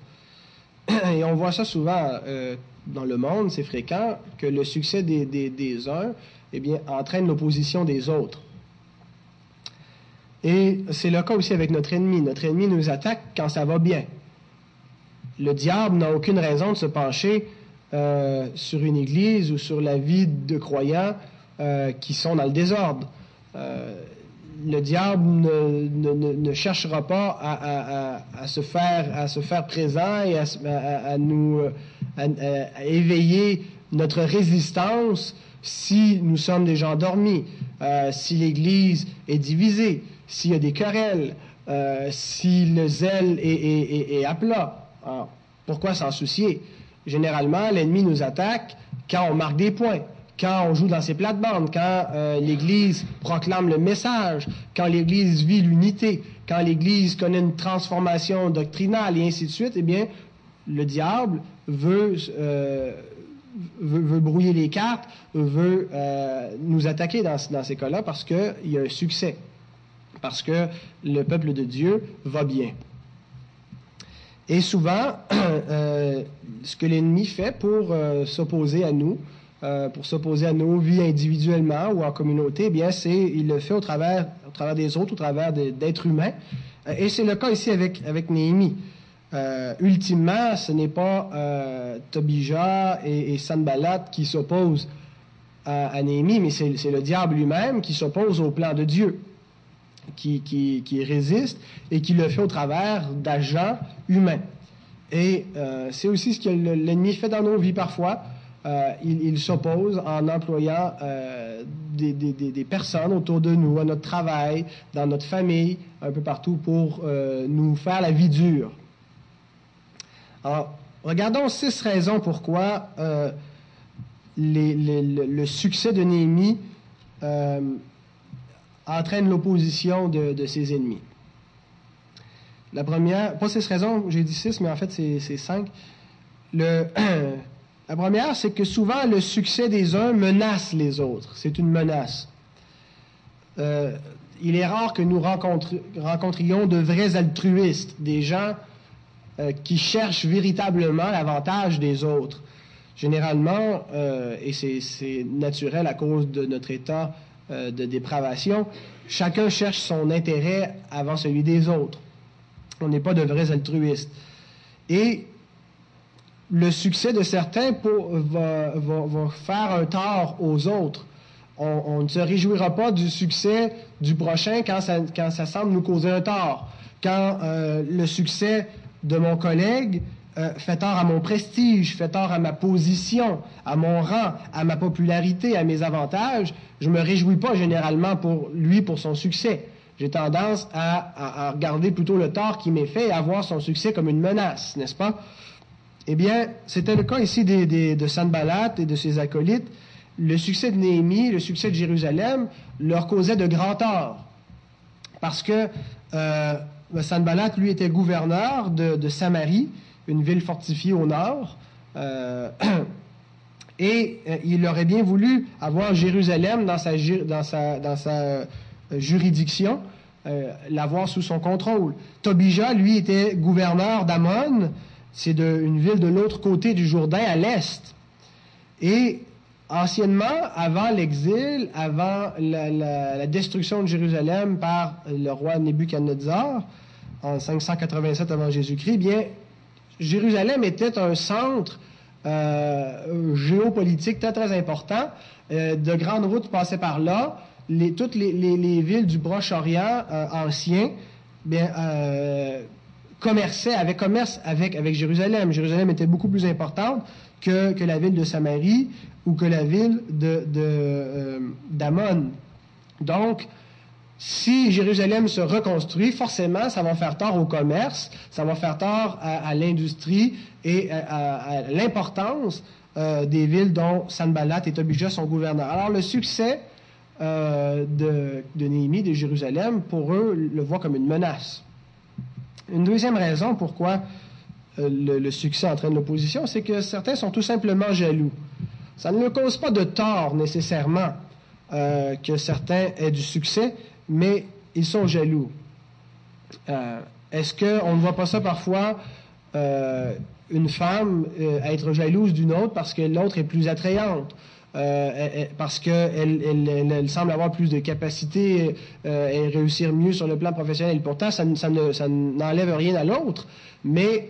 Et 1.13 1.23
on 1.23 1.33
voit 1.33 1.51
ça 1.51 1.65
souvent 1.65 2.11
euh, 2.27 2.55
dans 2.85 3.05
le 3.05 3.17
monde, 3.17 3.51
c'est 3.51 3.63
fréquent, 3.63 4.17
que 4.37 4.47
le 4.47 4.63
succès 4.63 5.03
des, 5.03 5.25
des, 5.25 5.89
uns 5.89 6.13
eh 6.53 6.59
bien, 6.59 6.79
entraîne 6.87 7.27
l'opposition 7.27 7.85
des 7.85 8.09
autres. 8.09 8.41
Et 10.43 10.83
c'est 10.91 11.09
le 11.09 11.21
cas 11.21 11.35
aussi 11.35 11.53
avec 11.53 11.69
notre 11.69 11.93
ennemi. 11.93 12.21
Notre 12.21 12.45
ennemi 12.45 12.67
nous 12.67 12.89
attaque 12.89 13.21
quand 13.35 13.49
ça 13.49 13.65
va 13.65 13.77
bien. 13.77 14.03
Le 15.39 15.53
diable 15.53 15.97
n'a 15.97 16.13
aucune 16.13 16.39
raison 16.39 16.73
de 16.73 16.77
se 16.77 16.85
pencher 16.85 17.47
euh, 17.93 18.47
sur 18.55 18.83
une 18.83 18.97
église 18.97 19.51
ou 19.51 19.57
sur 19.57 19.81
la 19.81 19.97
vie 19.97 20.27
de 20.27 20.57
croyants 20.57 21.15
euh, 21.59 21.91
qui 21.93 22.13
sont 22.13 22.35
dans 22.35 22.45
le 22.45 22.51
désordre 22.51 23.07
le 24.65 24.81
diable 24.81 25.23
ne, 25.25 26.53
cherchera 26.53 27.07
pas 27.07 27.39
à, 27.41 28.47
se 28.47 28.61
faire, 28.61 29.09
à 29.15 29.27
se 29.27 29.39
faire 29.39 29.65
présent 29.65 30.23
et 30.23 30.37
à, 30.37 31.17
nous 31.17 31.61
éveiller 32.85 33.63
notre 33.91 34.21
résistance 34.21 35.35
si 35.61 36.19
nous 36.21 36.37
sommes 36.37 36.65
des 36.65 36.75
gens 36.75 36.95
dormis, 36.95 37.45
euh, 37.81 38.11
si 38.11 38.35
l'Église 38.35 39.07
est 39.27 39.37
divisée, 39.37 40.03
s'il 40.27 40.51
y 40.51 40.55
a 40.55 40.59
des 40.59 40.71
querelles, 40.71 41.35
euh, 41.67 42.07
si 42.11 42.65
le 42.65 42.87
zèle 42.87 43.39
est, 43.41 44.23
à 44.25 44.35
plat. 44.35 44.78
Pourquoi 45.65 45.93
s'en 45.93 46.11
soucier? 46.11 46.61
Généralement, 47.05 47.71
l'ennemi 47.71 48.03
nous 48.03 48.21
attaque 48.23 48.75
quand 49.09 49.27
on 49.29 49.35
marque 49.35 49.55
des 49.55 49.71
points 49.71 50.01
quand 50.39 50.67
on 50.69 50.73
joue 50.73 50.87
dans 50.87 51.01
ses 51.01 51.15
plates-bandes, 51.15 51.71
quand 51.73 52.07
euh, 52.13 52.39
l'Église 52.39 53.05
proclame 53.19 53.67
le 53.67 53.77
message, 53.77 54.47
quand 54.75 54.85
l'Église 54.85 55.43
vit 55.43 55.61
l'unité, 55.61 56.23
quand 56.47 56.61
l'Église 56.61 57.15
connaît 57.15 57.39
une 57.39 57.55
transformation 57.55 58.49
doctrinale 58.49 59.17
et 59.17 59.27
ainsi 59.27 59.45
de 59.45 59.51
suite, 59.51 59.73
eh 59.75 59.81
bien, 59.81 60.07
le 60.67 60.85
diable 60.85 61.41
veut, 61.67 62.15
euh, 62.37 62.93
veut, 63.81 64.19
brouiller 64.19 64.53
les 64.53 64.69
cartes, 64.69 65.09
veut 65.33 65.89
euh, 65.93 66.51
nous 66.61 66.87
attaquer 66.87 67.21
dans, 67.21 67.37
dans 67.51 67.63
ces 67.63 67.75
cas-là 67.75 68.01
parce 68.01 68.23
qu'il 68.23 68.55
y 68.65 68.77
a 68.77 68.81
un 68.81 68.89
succès, 68.89 69.35
parce 70.21 70.41
que 70.41 70.67
le 71.03 71.23
peuple 71.23 71.53
de 71.53 71.63
Dieu 71.63 72.03
va 72.23 72.43
bien. 72.43 72.71
Et 74.49 74.61
souvent, 74.61 75.13
ce 75.31 76.75
que 76.75 76.85
l'ennemi 76.85 77.25
fait 77.25 77.57
pour 77.57 77.95
s'opposer 78.25 78.83
à 78.83 78.91
nous, 78.91 79.17
euh, 79.61 79.89
pour 79.89 80.05
s'opposer 80.05 80.45
à 80.45 80.53
nos 80.53 80.77
vies 80.77 81.01
individuellement 81.01 81.89
ou 81.89 82.05
en 82.05 82.13
communauté, 82.13 82.67
eh 82.67 82.69
bien, 82.69 82.91
c'est, 82.91 83.09
il 83.09 83.45
le 83.45 83.59
fait 83.59 83.73
au 83.73 83.81
travers, 83.81 84.27
au 84.47 84.51
travers 84.51 84.73
des 84.73 84.95
autres, 84.95 85.11
au 85.11 85.17
travers 85.17 85.51
d'êtres 85.51 86.05
humains. 86.05 86.31
Euh, 86.87 86.93
et 86.97 87.09
c'est 87.09 87.25
le 87.25 87.35
cas 87.35 87.49
ici 87.49 87.69
avec, 87.69 88.01
avec 88.07 88.29
Néhémie. 88.29 88.77
Euh, 89.33 89.73
ultimement, 89.81 90.55
ce 90.55 90.71
n'est 90.71 90.87
pas 90.87 91.29
euh, 91.33 91.97
Tobijah 92.09 93.01
et, 93.05 93.33
et, 93.33 93.37
Sanballat 93.37 94.05
qui 94.11 94.25
s'opposent 94.25 94.87
à, 95.65 96.01
Néhémie, 96.01 96.39
mais 96.39 96.51
c'est, 96.51 96.89
le 96.89 97.01
diable 97.01 97.35
lui-même 97.35 97.81
qui 97.81 97.93
s'oppose 97.93 98.39
au 98.39 98.51
plan 98.51 98.73
de 98.73 98.85
Dieu, 98.85 99.19
qui, 100.15 100.41
qui, 100.41 101.03
résiste 101.03 101.59
et 101.91 102.01
qui 102.01 102.13
le 102.13 102.27
fait 102.29 102.41
au 102.41 102.47
travers 102.47 103.09
d'agents 103.09 103.77
humains. 104.07 104.39
Et 105.11 105.45
c'est 105.91 106.07
aussi 106.07 106.35
ce 106.35 106.39
que 106.39 106.49
l'ennemi 106.49 107.13
fait 107.15 107.29
dans 107.29 107.41
nos 107.41 107.57
vies 107.57 107.73
parfois. 107.73 108.21
Euh, 108.65 108.91
il, 109.05 109.39
s'oppose 109.39 110.01
en 110.05 110.27
employant 110.27 110.93
euh, 111.01 111.63
des, 111.93 112.65
personnes 112.65 113.13
autour 113.13 113.39
de 113.39 113.55
nous, 113.55 113.79
à 113.79 113.85
notre 113.85 114.01
travail, 114.01 114.65
dans 114.93 115.07
notre 115.07 115.25
famille, 115.25 115.77
un 116.01 116.11
peu 116.11 116.19
partout 116.19 116.57
pour 116.57 117.01
euh, 117.05 117.47
nous 117.47 117.77
faire 117.77 118.01
la 118.01 118.11
vie 118.11 118.27
dure. 118.27 118.71
Alors, 120.43 120.77
regardons 121.05 121.47
six 121.47 121.81
raisons 121.81 122.19
pourquoi 122.19 122.89
le 124.37 125.45
succès 125.45 125.93
de 125.93 126.03
Néhémie 126.03 126.57
entraîne 128.89 129.29
l'opposition 129.29 130.09
de, 130.09 130.45
ses 130.45 130.73
ennemis. 130.73 131.01
La 132.73 132.83
première, 132.83 133.37
pas 133.37 133.49
six 133.49 133.65
raisons, 133.67 134.09
j'ai 134.09 134.23
dit 134.23 134.33
six, 134.33 134.59
mais 134.61 134.69
en 134.69 134.75
fait 134.75 134.91
c'est 134.91 135.37
cinq. 135.37 135.67
La 137.89 137.95
première, 137.95 138.35
c'est 138.35 138.51
que 138.51 138.63
souvent 138.65 139.07
le 139.07 139.19
succès 139.19 139.67
des 139.67 139.95
uns 139.95 140.13
menace 140.13 140.73
les 140.73 140.99
autres. 140.99 141.35
C'est 141.35 141.57
une 141.57 141.71
menace. 141.71 142.27
Euh, 143.57 143.97
il 144.43 144.55
est 144.55 144.65
rare 144.65 144.93
que 144.93 145.01
nous 145.01 145.19
rencontrions 145.19 146.67
de 146.67 146.77
vrais 146.77 147.15
altruistes, 147.15 147.95
des 147.99 148.21
gens 148.21 148.53
euh, 149.39 149.51
qui 149.63 149.77
cherchent 149.77 150.25
véritablement 150.25 151.09
l'avantage 151.09 151.79
des 151.79 152.03
autres. 152.03 152.43
Généralement, 152.95 153.85
euh, 153.93 154.37
et 154.41 154.53
c'est 154.53 155.25
naturel 155.25 155.87
à 155.87 155.95
cause 155.95 156.27
de 156.27 156.45
notre 156.45 156.69
état 156.69 157.15
de 157.49 157.85
dépravation, 157.85 158.67
chacun 159.07 159.49
cherche 159.49 159.79
son 159.79 160.11
intérêt 160.11 160.75
avant 160.91 161.17
celui 161.17 161.43
des 161.43 161.67
autres. 161.67 161.99
On 162.81 162.87
n'est 162.87 162.99
pas 162.99 163.13
de 163.13 163.23
vrais 163.23 163.51
altruistes. 163.51 164.09
Et 164.89 165.27
le 166.51 166.71
succès 166.71 167.13
de 167.13 167.21
certains 167.23 167.71
va, 167.71 168.73
faire 169.45 169.71
un 169.71 169.85
tort 169.85 170.37
aux 170.39 170.67
autres. 170.67 171.05
On, 171.57 172.03
ne 172.03 172.07
se 172.07 172.19
réjouira 172.19 172.73
pas 172.73 172.91
du 172.91 173.09
succès 173.09 173.73
du 173.99 174.15
prochain 174.15 174.61
quand 174.65 174.79
ça, 174.81 175.45
semble 175.45 175.71
nous 175.73 175.81
causer 175.81 176.09
un 176.09 176.21
tort. 176.21 176.69
Quand 177.03 177.39
euh, 177.43 177.83
le 177.89 178.05
succès 178.05 178.67
de 179.03 179.17
mon 179.17 179.35
collègue 179.35 180.01
euh, 180.37 180.53
fait 180.57 180.77
tort 180.77 180.97
à 180.97 181.03
mon 181.03 181.19
prestige, 181.19 181.95
fait 181.95 182.09
tort 182.09 182.31
à 182.31 182.39
ma 182.39 182.53
position, 182.53 183.39
à 183.65 183.75
mon 183.75 184.01
rang, 184.01 184.33
à 184.53 184.63
ma 184.63 184.77
popularité, 184.77 185.57
à 185.57 185.63
mes 185.63 185.81
avantages, 185.83 186.53
je 186.79 186.89
me 186.89 186.99
réjouis 187.01 187.37
pas 187.37 187.55
généralement 187.55 188.15
pour 188.15 188.49
lui, 188.53 188.81
pour 188.81 188.99
son 188.99 189.15
succès. 189.15 189.67
J'ai 189.99 190.09
tendance 190.09 190.69
à, 190.73 191.51
regarder 191.51 191.91
plutôt 191.91 192.15
le 192.15 192.31
tort 192.31 192.57
qui 192.57 192.71
m'est 192.71 192.85
fait 192.85 193.07
et 193.07 193.11
à 193.11 193.21
voir 193.21 193.43
son 193.43 193.59
succès 193.59 193.91
comme 193.91 194.07
une 194.07 194.21
menace, 194.21 194.77
n'est-ce 194.77 194.95
pas? 194.95 195.21
Eh 196.07 196.15
bien, 196.15 196.47
c'était 196.67 196.95
le 196.95 197.03
cas 197.03 197.19
ici 197.19 197.43
de 197.43 198.07
Sanballat 198.07 198.75
et 198.77 198.85
de 198.85 198.95
ses 198.95 199.19
acolytes. 199.19 199.67
Le 200.17 200.37
succès 200.37 200.71
de 200.71 200.77
Néhémie, 200.77 201.31
le 201.31 201.39
succès 201.39 201.69
de 201.69 201.75
Jérusalem, 201.75 202.47
leur 202.79 203.07
causait 203.07 203.35
de 203.35 203.47
grands 203.47 203.75
torts. 203.75 204.23
Parce 205.21 205.43
que 205.43 205.67
euh, 206.13 206.53
Sanballat, 207.01 207.51
lui, 207.57 207.69
était 207.69 207.89
gouverneur 207.89 208.69
de, 208.69 209.09
Samarie, 209.09 209.69
une 210.09 210.23
ville 210.23 210.41
fortifiée 210.41 210.93
au 210.93 211.05
nord. 211.05 211.57
Euh, 211.95 212.49
et 213.79 214.19
euh, 214.27 214.37
il 214.43 214.65
aurait 214.67 214.85
bien 214.85 215.03
voulu 215.03 215.47
avoir 215.61 215.93
Jérusalem 215.93 216.65
dans 216.65 216.77
sa, 216.77 217.95
sa 217.95 218.45
juridiction, 218.97 219.79
l'avoir 220.69 221.07
sous 221.07 221.21
son 221.21 221.39
contrôle. 221.39 221.95
Tobijah, 222.21 222.73
lui, 222.73 222.97
était 222.97 223.35
gouverneur 223.35 224.05
d'Amon, 224.05 224.71
c'est 225.11 225.39
une 225.39 225.79
ville 225.79 225.99
de 225.99 226.07
l'autre 226.07 226.39
côté 226.39 226.73
du 226.73 226.85
Jourdain, 226.85 227.23
à 227.25 227.35
l'est. 227.35 227.95
Et 228.81 229.21
anciennement, 229.69 230.49
avant 230.55 230.89
l'exil, 230.89 231.69
avant 231.73 232.31
la, 232.39 233.27
destruction 233.27 233.83
de 233.83 233.87
Jérusalem 233.87 234.57
par 234.57 234.95
le 235.07 235.31
roi 235.31 235.59
Nebuchadnezzar, 235.59 236.63
en 237.21 237.39
587 237.39 238.31
avant 238.31 238.49
Jésus-Christ, 238.49 238.97
bien, 238.97 239.23
Jérusalem 239.99 240.63
était 240.63 240.97
un 240.97 241.15
centre 241.15 241.79
euh, 242.25 243.35
géopolitique 243.35 244.19
très, 244.19 244.33
très 244.33 244.57
important. 244.57 245.09
Euh, 245.51 245.75
de 245.75 245.95
grandes 245.95 246.25
routes 246.25 246.49
passaient 246.49 246.77
par 246.77 246.99
là. 246.99 247.39
toutes 247.97 248.15
les, 248.15 248.81
villes 248.81 249.07
du 249.07 249.19
Proche-Orient 249.19 250.03
euh, 250.11 250.27
ancien, 250.31 250.91
bien, 251.45 251.69
commerçait, 253.19 253.73
avait 253.73 253.95
commerce 253.95 254.39
avec, 254.43 254.75
avec 254.75 254.95
Jérusalem. 254.95 255.51
Jérusalem 255.51 255.89
était 255.89 256.07
beaucoup 256.07 256.27
plus 256.27 256.45
importante 256.45 257.03
que, 257.41 257.73
que 257.73 257.83
la 257.83 257.99
ville 257.99 258.13
de 258.13 258.23
Samarie 258.23 258.89
ou 259.25 259.33
que 259.33 259.45
la 259.45 259.63
ville 259.63 260.01
de, 260.09 260.43
euh, 260.57 261.39
d'Amon. 261.69 262.31
Donc, 263.01 263.47
si 264.21 264.73
Jérusalem 264.73 265.29
se 265.29 265.39
reconstruit, 265.39 266.11
forcément, 266.11 266.69
ça 266.69 266.83
va 266.83 266.93
faire 266.93 267.17
tort 267.17 267.37
au 267.37 267.45
commerce, 267.45 268.11
ça 268.29 268.43
va 268.43 268.53
faire 268.53 268.77
tort 268.77 269.17
à, 269.21 269.55
l'industrie 269.55 270.33
et 270.65 270.91
à, 270.91 271.61
l'importance 271.71 272.61
des 272.97 273.45
villes 273.45 273.71
dont 273.71 274.09
Sanballat 274.09 274.61
et 274.65 274.73
Tobijah 274.73 275.09
sont 275.09 275.23
gouverneurs. 275.23 275.69
Alors 275.69 275.89
le 275.89 276.01
succès 276.01 276.59
de, 277.21 278.43
de 278.55 278.67
Néhémie, 278.67 279.03
de 279.03 279.13
Jérusalem, 279.13 279.81
pour 279.83 280.13
eux, 280.13 280.33
le 280.53 280.61
voit 280.61 280.79
comme 280.79 280.97
une 280.97 281.07
menace. 281.07 281.63
Une 282.69 282.83
deuxième 282.83 283.15
raison 283.15 283.55
pourquoi 283.55 284.01
le, 284.77 285.31
succès 285.31 285.67
entraîne 285.69 285.93
l'opposition, 285.93 286.45
c'est 286.45 286.61
que 286.61 286.81
certains 286.81 287.15
sont 287.15 287.31
tout 287.31 287.41
simplement 287.41 287.91
jaloux. 287.93 288.31
Ça 288.97 289.11
ne 289.11 289.29
cause 289.29 289.57
pas 289.57 289.71
de 289.71 289.83
tort 289.83 290.35
nécessairement 290.35 291.13
que 291.71 292.37
certains 292.37 292.89
aient 292.97 293.11
du 293.11 293.21
succès, 293.21 293.75
mais 294.09 294.45
ils 294.75 294.85
sont 294.85 295.07
jaloux. 295.07 295.49
Euh, 296.67 296.99
est-ce 297.31 297.53
qu'on 297.53 297.95
ne 297.95 298.01
voit 298.01 298.15
pas 298.15 298.25
ça 298.25 298.41
parfois, 298.41 298.99
euh, 299.55 300.13
une 300.49 300.69
femme 300.69 301.25
euh, 301.39 301.59
être 301.63 301.93
jalouse 301.93 302.33
d'une 302.33 302.51
autre 302.51 302.73
parce 302.73 302.93
que 302.93 303.03
l'autre 303.03 303.37
est 303.37 303.43
plus 303.43 303.67
attrayante? 303.67 304.35
Parce 304.73 305.79
qu'elle 305.79 306.41
elle, 306.91 307.09
semble 307.09 307.31
avoir 307.31 307.51
plus 307.51 307.69
de 307.69 307.79
capacité 307.79 308.75
et 309.05 309.47
réussir 309.47 309.93
mieux 309.93 310.13
sur 310.13 310.27
le 310.27 310.37
plan 310.37 310.53
professionnel. 310.53 311.01
Pourtant, 311.01 311.31
ça, 311.31 311.43
ça 311.55 312.07
n'enlève 312.07 312.75
rien 312.75 312.95
à 312.95 313.03
l'autre, 313.03 313.47
mais 313.83 314.29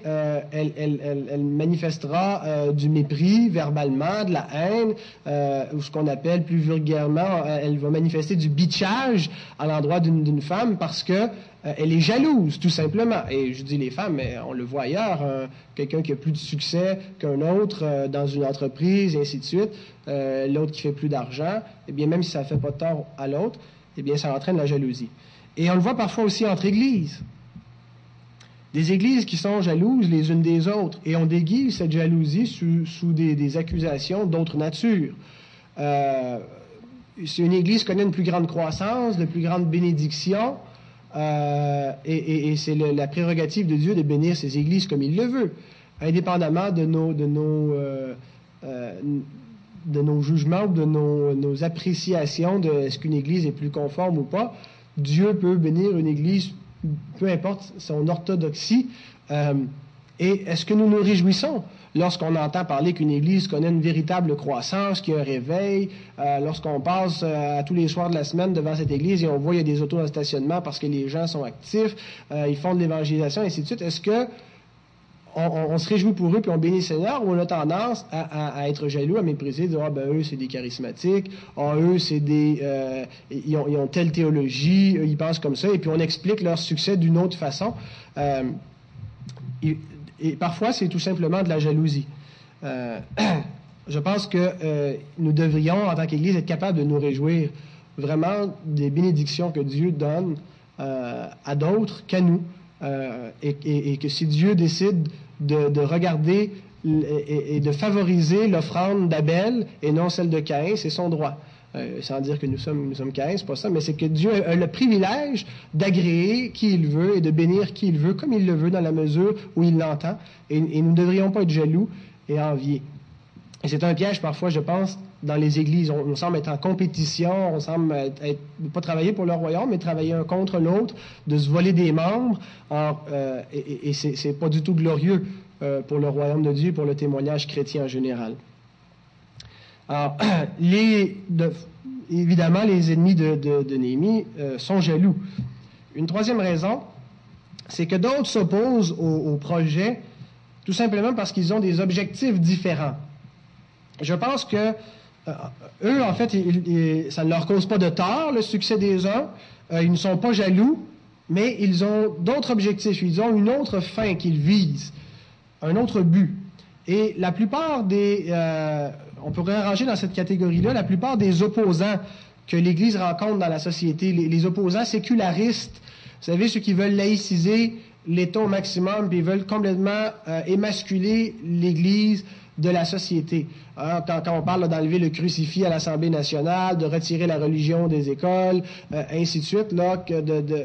elle, 0.52 0.72
elle, 0.78 1.44
manifestera 1.44 2.72
du 2.72 2.90
mépris 2.90 3.50
verbalement, 3.50 4.24
de 4.26 4.34
la 4.34 4.48
haine, 4.54 4.94
ou 5.74 5.82
ce 5.82 5.92
qu'on 5.92 6.08
appelle 6.08 6.44
plus 6.44 6.58
vulgairement, 6.60 7.44
elle 7.46 7.78
va 7.78 7.90
manifester 7.90 8.36
du 8.36 8.50
bitchage 8.50 9.30
à 9.58 9.68
l'endroit 9.68 10.00
d'une 10.00 10.42
femme 10.42 10.78
parce 10.78 11.04
que 11.04 11.30
euh, 11.66 11.74
elle 11.78 11.92
est 11.92 12.00
jalouse, 12.00 12.60
tout 12.60 12.70
simplement. 12.70 13.28
Et 13.30 13.54
je 13.54 13.64
dis 13.64 13.78
les 13.78 13.90
femmes, 13.90 14.16
mais 14.16 14.38
on 14.48 14.54
le 14.54 14.64
voit 14.64 14.84
ailleurs, 14.84 15.22
hein. 15.22 15.50
quelqu'un 15.76 16.02
qui 16.02 16.12
a 16.14 16.16
plus 16.16 16.32
de 16.32 16.38
succès 16.38 17.00
qu'un 17.20 17.42
autre 17.42 17.80
euh, 17.84 18.08
dans 18.08 18.28
une 18.28 18.46
entreprise, 18.46 19.16
et 19.16 19.22
ainsi 19.22 19.40
de 19.40 19.44
suite, 19.44 19.72
euh, 20.08 20.48
l'autre 20.48 20.72
qui 20.72 20.82
fait 20.82 20.94
plus 20.94 21.10
d'argent, 21.10 21.62
eh 21.88 21.92
bien, 21.92 22.08
même 22.08 22.24
si 22.24 22.32
ça 22.32 22.40
ne 22.40 22.46
fait 22.46 22.58
pas 22.58 22.72
de 22.72 22.78
tort 22.78 23.08
à 23.18 23.28
l'autre, 23.28 23.60
eh 23.98 24.02
bien, 24.02 24.16
ça 24.16 24.34
entraîne 24.34 24.58
la 24.58 24.66
jalousie. 24.66 25.10
Et 25.58 25.70
on 25.70 25.74
le 25.74 25.82
voit 25.82 25.98
parfois 25.98 26.24
aussi 26.24 26.48
entre 26.48 26.66
églises. 26.66 27.22
Des 28.74 28.94
églises 28.94 29.26
qui 29.26 29.36
sont 29.36 29.62
jalouses 29.62 30.10
les 30.10 30.32
unes 30.32 30.44
des 30.44 30.68
autres, 30.68 31.00
et 31.04 31.16
on 31.16 31.26
déguise 31.26 31.78
cette 31.78 31.92
jalousie 31.92 32.48
sous, 32.48 33.12
des, 33.12 33.58
accusations 33.58 34.26
d'autre 34.26 34.56
nature. 34.56 35.14
si 37.26 37.44
une 37.44 37.52
église 37.52 37.84
connaît 37.84 38.04
une 38.04 38.12
plus 38.12 38.24
grande 38.24 38.48
croissance, 38.48 39.18
de 39.18 39.26
plus 39.26 39.42
grande 39.42 39.70
bénédiction, 39.70 40.56
euh, 41.16 41.92
et, 42.06 42.56
c'est 42.56 42.76
la 42.76 43.08
prérogative 43.08 43.68
de 43.68 43.76
Dieu 43.76 43.96
de 43.96 44.02
bénir 44.02 44.38
ses 44.38 44.58
églises 44.58 44.88
comme 44.88 45.02
il 45.02 45.16
le 45.16 45.24
veut, 45.24 45.54
indépendamment 46.02 46.72
de 46.72 46.86
nos, 46.86 47.14
de 47.14 47.26
nos, 47.26 47.74
euh, 47.74 48.14
euh, 48.64 48.94
de 49.86 50.02
nos 50.02 50.22
jugements 50.22 50.66
ou 50.66 50.74
de 50.74 50.86
nos, 50.86 51.34
nos 51.34 51.64
appréciations 51.64 52.60
de 52.60 52.70
est-ce 52.70 53.00
qu'une 53.00 53.14
église 53.14 53.46
est 53.46 53.52
plus 53.52 53.72
conforme 53.72 54.20
ou 54.20 54.24
pas. 54.24 54.54
Dieu 54.98 55.34
peut 55.34 55.56
bénir 55.56 55.98
une 55.98 56.08
église, 56.08 56.52
peu 57.18 57.28
importe 57.28 57.74
son 57.78 58.08
orthodoxie. 58.08 58.88
et 59.32 60.44
est-ce 60.46 60.66
que 60.66 60.74
nous 60.74 60.90
nous 60.90 61.02
réjouissons? 61.02 61.64
Lorsqu'on 61.96 62.36
entend 62.36 62.66
parler 62.66 62.94
qu'une 62.94 63.12
Église 63.12 63.48
connaît 63.48 63.70
une 63.70 63.82
véritable 63.82 64.36
croissance, 64.36 65.02
qu'il 65.02 65.14
y 65.14 65.18
a 65.18 65.22
un 65.22 65.24
réveil, 65.24 65.90
euh, 66.20 66.40
lorsqu'on 66.40 66.80
passe 66.80 67.22
euh, 67.24 67.62
tous 67.66 67.74
les 67.74 67.88
soirs 67.88 68.10
de 68.10 68.16
la 68.16 68.24
semaine 68.24 68.54
devant 68.54 68.76
cette 68.76 68.92
Église 68.92 69.24
et 69.24 69.28
on 69.28 69.38
voit 69.38 69.54
qu'il 69.54 69.68
y 69.68 69.72
a 69.72 69.76
des 69.76 69.82
autos 69.82 70.00
en 70.00 70.08
stationnement 70.08 70.62
parce 70.62 70.80
que 70.80 70.88
les 70.88 71.10
gens 71.10 71.28
sont 71.28 71.44
actifs, 71.44 71.96
euh, 72.32 72.48
ils 72.50 72.58
font 72.58 72.76
de 72.76 72.80
l'évangélisation, 72.80 73.42
ainsi 73.42 73.62
de 73.62 73.68
suite, 73.68 73.82
est-ce 73.82 74.02
que 74.02 74.28
on, 75.36 75.78
se 75.78 75.88
réjouit 75.88 76.14
pour 76.14 76.36
eux 76.36 76.42
puis 76.42 76.52
on 76.52 76.58
bénit 76.58 76.78
le 76.78 76.82
Seigneur 76.82 77.24
ou 77.24 77.32
on 77.32 77.38
a 77.38 77.46
tendance 77.46 78.04
à, 78.12 78.68
être 78.68 78.88
jaloux, 78.90 79.16
à 79.16 79.22
mépriser, 79.22 79.68
dire 79.68 79.80
ah 79.86 79.92
ben 79.92 80.10
eux 80.10 80.24
c'est 80.24 80.36
des 80.36 80.48
charismatiques, 80.48 81.30
ah 81.56 81.76
eux 81.78 82.00
c'est 82.00 82.20
des 82.20 82.62
ils, 83.30 83.56
ont, 83.56 83.88
telle 83.88 84.12
théologie, 84.12 84.98
ils 85.02 85.16
pensent 85.16 85.38
comme 85.38 85.56
ça 85.56 85.70
et 85.70 85.78
puis 85.78 85.90
on 85.94 86.00
explique 86.00 86.42
leur 86.42 86.58
succès 86.58 86.98
d'une 86.98 87.18
autre 87.18 87.38
façon. 87.38 87.76
Et 90.22 90.36
parfois, 90.36 90.74
c'est 90.74 90.88
tout 90.88 91.00
simplement 91.00 91.44
de 91.44 91.50
la 91.50 91.60
jalousie. 91.60 92.08
Euh, 92.64 93.00
je 93.88 94.00
pense 94.00 94.28
que 94.28 94.38
euh, 94.38 94.96
nous 95.18 95.32
devrions, 95.32 95.88
en 95.88 95.96
tant 95.96 96.06
qu'Église, 96.06 96.36
être 96.36 96.46
capables 96.46 96.78
de 96.78 96.84
nous 96.84 97.00
réjouir 97.00 97.50
vraiment 97.98 98.54
des 98.66 98.90
bénédictions 98.90 99.52
que 99.52 99.60
Dieu 99.60 99.92
donne 99.92 100.38
euh, 100.80 101.28
à 101.46 101.56
d'autres 101.56 102.06
qu'à 102.06 102.22
nous. 102.22 102.42
Et, 103.44 103.98
que 103.98 104.08
si 104.08 104.26
Dieu 104.26 104.56
décide 104.56 105.10
de, 105.42 105.82
regarder 105.82 106.54
et, 106.86 107.60
de 107.60 107.72
favoriser 107.74 108.48
l'offrande 108.48 109.10
d'Abel 109.10 109.68
et 109.82 109.92
non 109.92 110.08
celle 110.08 110.30
de 110.30 110.40
Caïn, 110.40 110.78
c'est 110.78 110.90
son 110.90 111.10
droit. 111.10 111.38
Euh, 111.76 112.02
sans 112.02 112.20
dire 112.20 112.40
que 112.40 112.48
nous 112.48 112.58
sommes, 112.58 112.90
nous 112.90 112.96
sommes 112.96 113.12
15, 113.12 113.44
pas 113.44 113.56
ça, 113.56 113.70
mais 113.70 113.80
c'est 113.80 113.94
que 113.94 114.08
Dieu 114.08 114.32
a 114.44 114.56
le 114.56 114.66
privilège 114.66 115.46
d'agréer 115.76 116.50
qui 116.50 116.74
il 116.74 116.88
veut 116.88 117.18
et 117.18 117.22
de 117.22 117.30
bénir 117.30 117.74
qui 117.74 117.90
il 117.90 118.00
veut, 118.00 118.16
comme 118.16 118.34
il 118.34 118.48
le 118.48 118.54
veut, 118.54 118.72
dans 118.72 118.82
la 118.82 118.92
mesure 118.92 119.36
où 119.56 119.62
il 119.62 119.78
l'entend. 119.78 120.18
Et, 120.50 120.60
nous 120.60 120.92
ne 120.92 120.96
devrions 120.96 121.30
pas 121.30 121.44
être 121.44 121.50
jaloux 121.50 121.88
et 122.28 122.42
envier. 122.42 122.82
Et 123.64 123.68
c'est 123.68 123.84
un 123.84 123.94
piège 123.94 124.20
parfois, 124.20 124.50
je 124.50 124.60
pense, 124.60 124.98
dans 125.22 125.36
les 125.36 125.60
églises. 125.60 125.92
On, 125.92 126.16
semble 126.16 126.38
être 126.38 126.50
en 126.50 126.58
compétition, 126.58 127.54
on 127.54 127.60
semble 127.60 127.94
être, 127.94 128.40
pas 128.74 128.82
travailler 128.82 129.14
pour 129.14 129.26
le 129.26 129.34
royaume, 129.34 129.70
mais 129.70 129.78
travailler 129.78 130.14
un 130.14 130.24
contre 130.24 130.58
l'autre, 130.58 130.96
de 131.28 131.38
se 131.38 131.50
voler 131.50 131.74
des 131.74 131.92
membres. 131.92 132.40
Euh, 132.72 133.44
et, 133.54 133.90
et 133.90 133.94
c'est 133.94 134.40
pas 134.40 134.50
du 134.50 134.64
tout 134.64 134.74
glorieux 134.74 135.24
euh, 135.62 135.82
pour 135.82 136.00
le 136.00 136.10
royaume 136.10 136.42
de 136.42 136.54
Dieu, 136.54 136.72
pour 136.72 136.86
le 136.86 136.96
témoignage 136.96 137.46
chrétien 137.46 137.84
en 137.84 137.88
général. 137.88 138.34
Alors, 139.90 140.18
évidemment, 142.12 142.64
les 142.64 142.92
ennemis 142.92 143.16
de, 143.16 143.36
de, 143.36 143.76
Néhémie 143.76 144.26
euh, 144.38 144.60
sont 144.60 144.80
jaloux. 144.82 145.16
Une 145.96 146.06
troisième 146.06 146.40
raison, 146.40 146.82
c'est 147.68 147.88
que 147.88 147.96
d'autres 147.96 148.28
s'opposent 148.28 148.92
au, 148.92 149.36
projet 149.38 150.02
tout 150.66 150.74
simplement 150.74 151.16
parce 151.16 151.32
qu'ils 151.32 151.52
ont 151.52 151.60
des 151.60 151.80
objectifs 151.80 152.40
différents. 152.40 152.96
Je 154.02 154.14
pense 154.14 154.46
que 154.46 154.74
euh, 155.28 155.34
eux, 155.84 156.04
en 156.04 156.14
fait, 156.14 156.32
ça 157.10 157.24
ne 157.24 157.30
leur 157.30 157.48
cause 157.48 157.66
pas 157.66 157.80
de 157.80 157.90
tort, 157.90 158.32
le 158.32 158.44
succès 158.44 158.78
des 158.78 159.08
uns. 159.08 159.30
Euh, 159.72 159.82
ils 159.82 159.92
ne 159.92 159.98
sont 159.98 160.18
pas 160.18 160.32
jaloux, 160.34 160.86
mais 161.30 161.58
ils 161.60 161.84
ont 161.84 162.16
d'autres 162.20 162.52
objectifs. 162.52 163.02
Ils 163.02 163.20
ont 163.20 163.36
une 163.36 163.50
autre 163.50 163.80
fin 163.80 164.14
qu'ils 164.14 164.38
visent, 164.38 164.94
un 165.64 165.76
autre 165.76 166.02
but. 166.02 166.36
Et 166.88 167.16
la 167.18 167.32
plupart 167.32 167.84
des, 167.84 168.32
on 169.24 169.32
pourrait 169.32 169.62
ranger 169.62 169.86
dans 169.86 169.96
cette 169.96 170.14
catégorie-là 170.14 170.74
la 170.74 170.84
plupart 170.84 171.18
des 171.18 171.44
opposants 171.44 172.00
que 172.48 172.58
l'Église 172.58 172.98
rencontre 172.98 173.38
dans 173.38 173.48
la 173.48 173.60
société, 173.60 174.12
les, 174.12 174.46
opposants 174.46 174.86
sécularistes, 174.86 175.82
vous 176.20 176.26
savez, 176.26 176.48
ceux 176.48 176.60
qui 176.60 176.74
veulent 176.74 176.96
laïciser 176.96 177.76
l'État 178.08 178.40
au 178.40 178.48
maximum, 178.48 179.08
puis 179.08 179.20
ils 179.20 179.24
veulent 179.24 179.46
complètement 179.46 180.08
euh, 180.28 180.42
émasculer 180.48 181.36
l'Église 181.46 182.26
de 182.58 182.70
la 182.70 182.86
société. 182.86 183.48
Hein, 183.78 184.04
quand, 184.06 184.24
on 184.28 184.42
parle 184.42 184.68
d'enlever 184.68 185.00
le 185.00 185.10
crucifix 185.10 185.64
à 185.64 185.70
l'Assemblée 185.70 186.10
nationale, 186.10 186.78
de 186.78 186.86
retirer 186.86 187.28
la 187.28 187.38
religion 187.38 187.88
des 187.88 188.10
écoles, 188.10 188.64
euh, 188.94 189.04
ainsi 189.12 189.40
de 189.40 189.46
suite, 189.46 189.72
là, 189.72 189.98
que 189.98 190.20
de, 190.20 190.64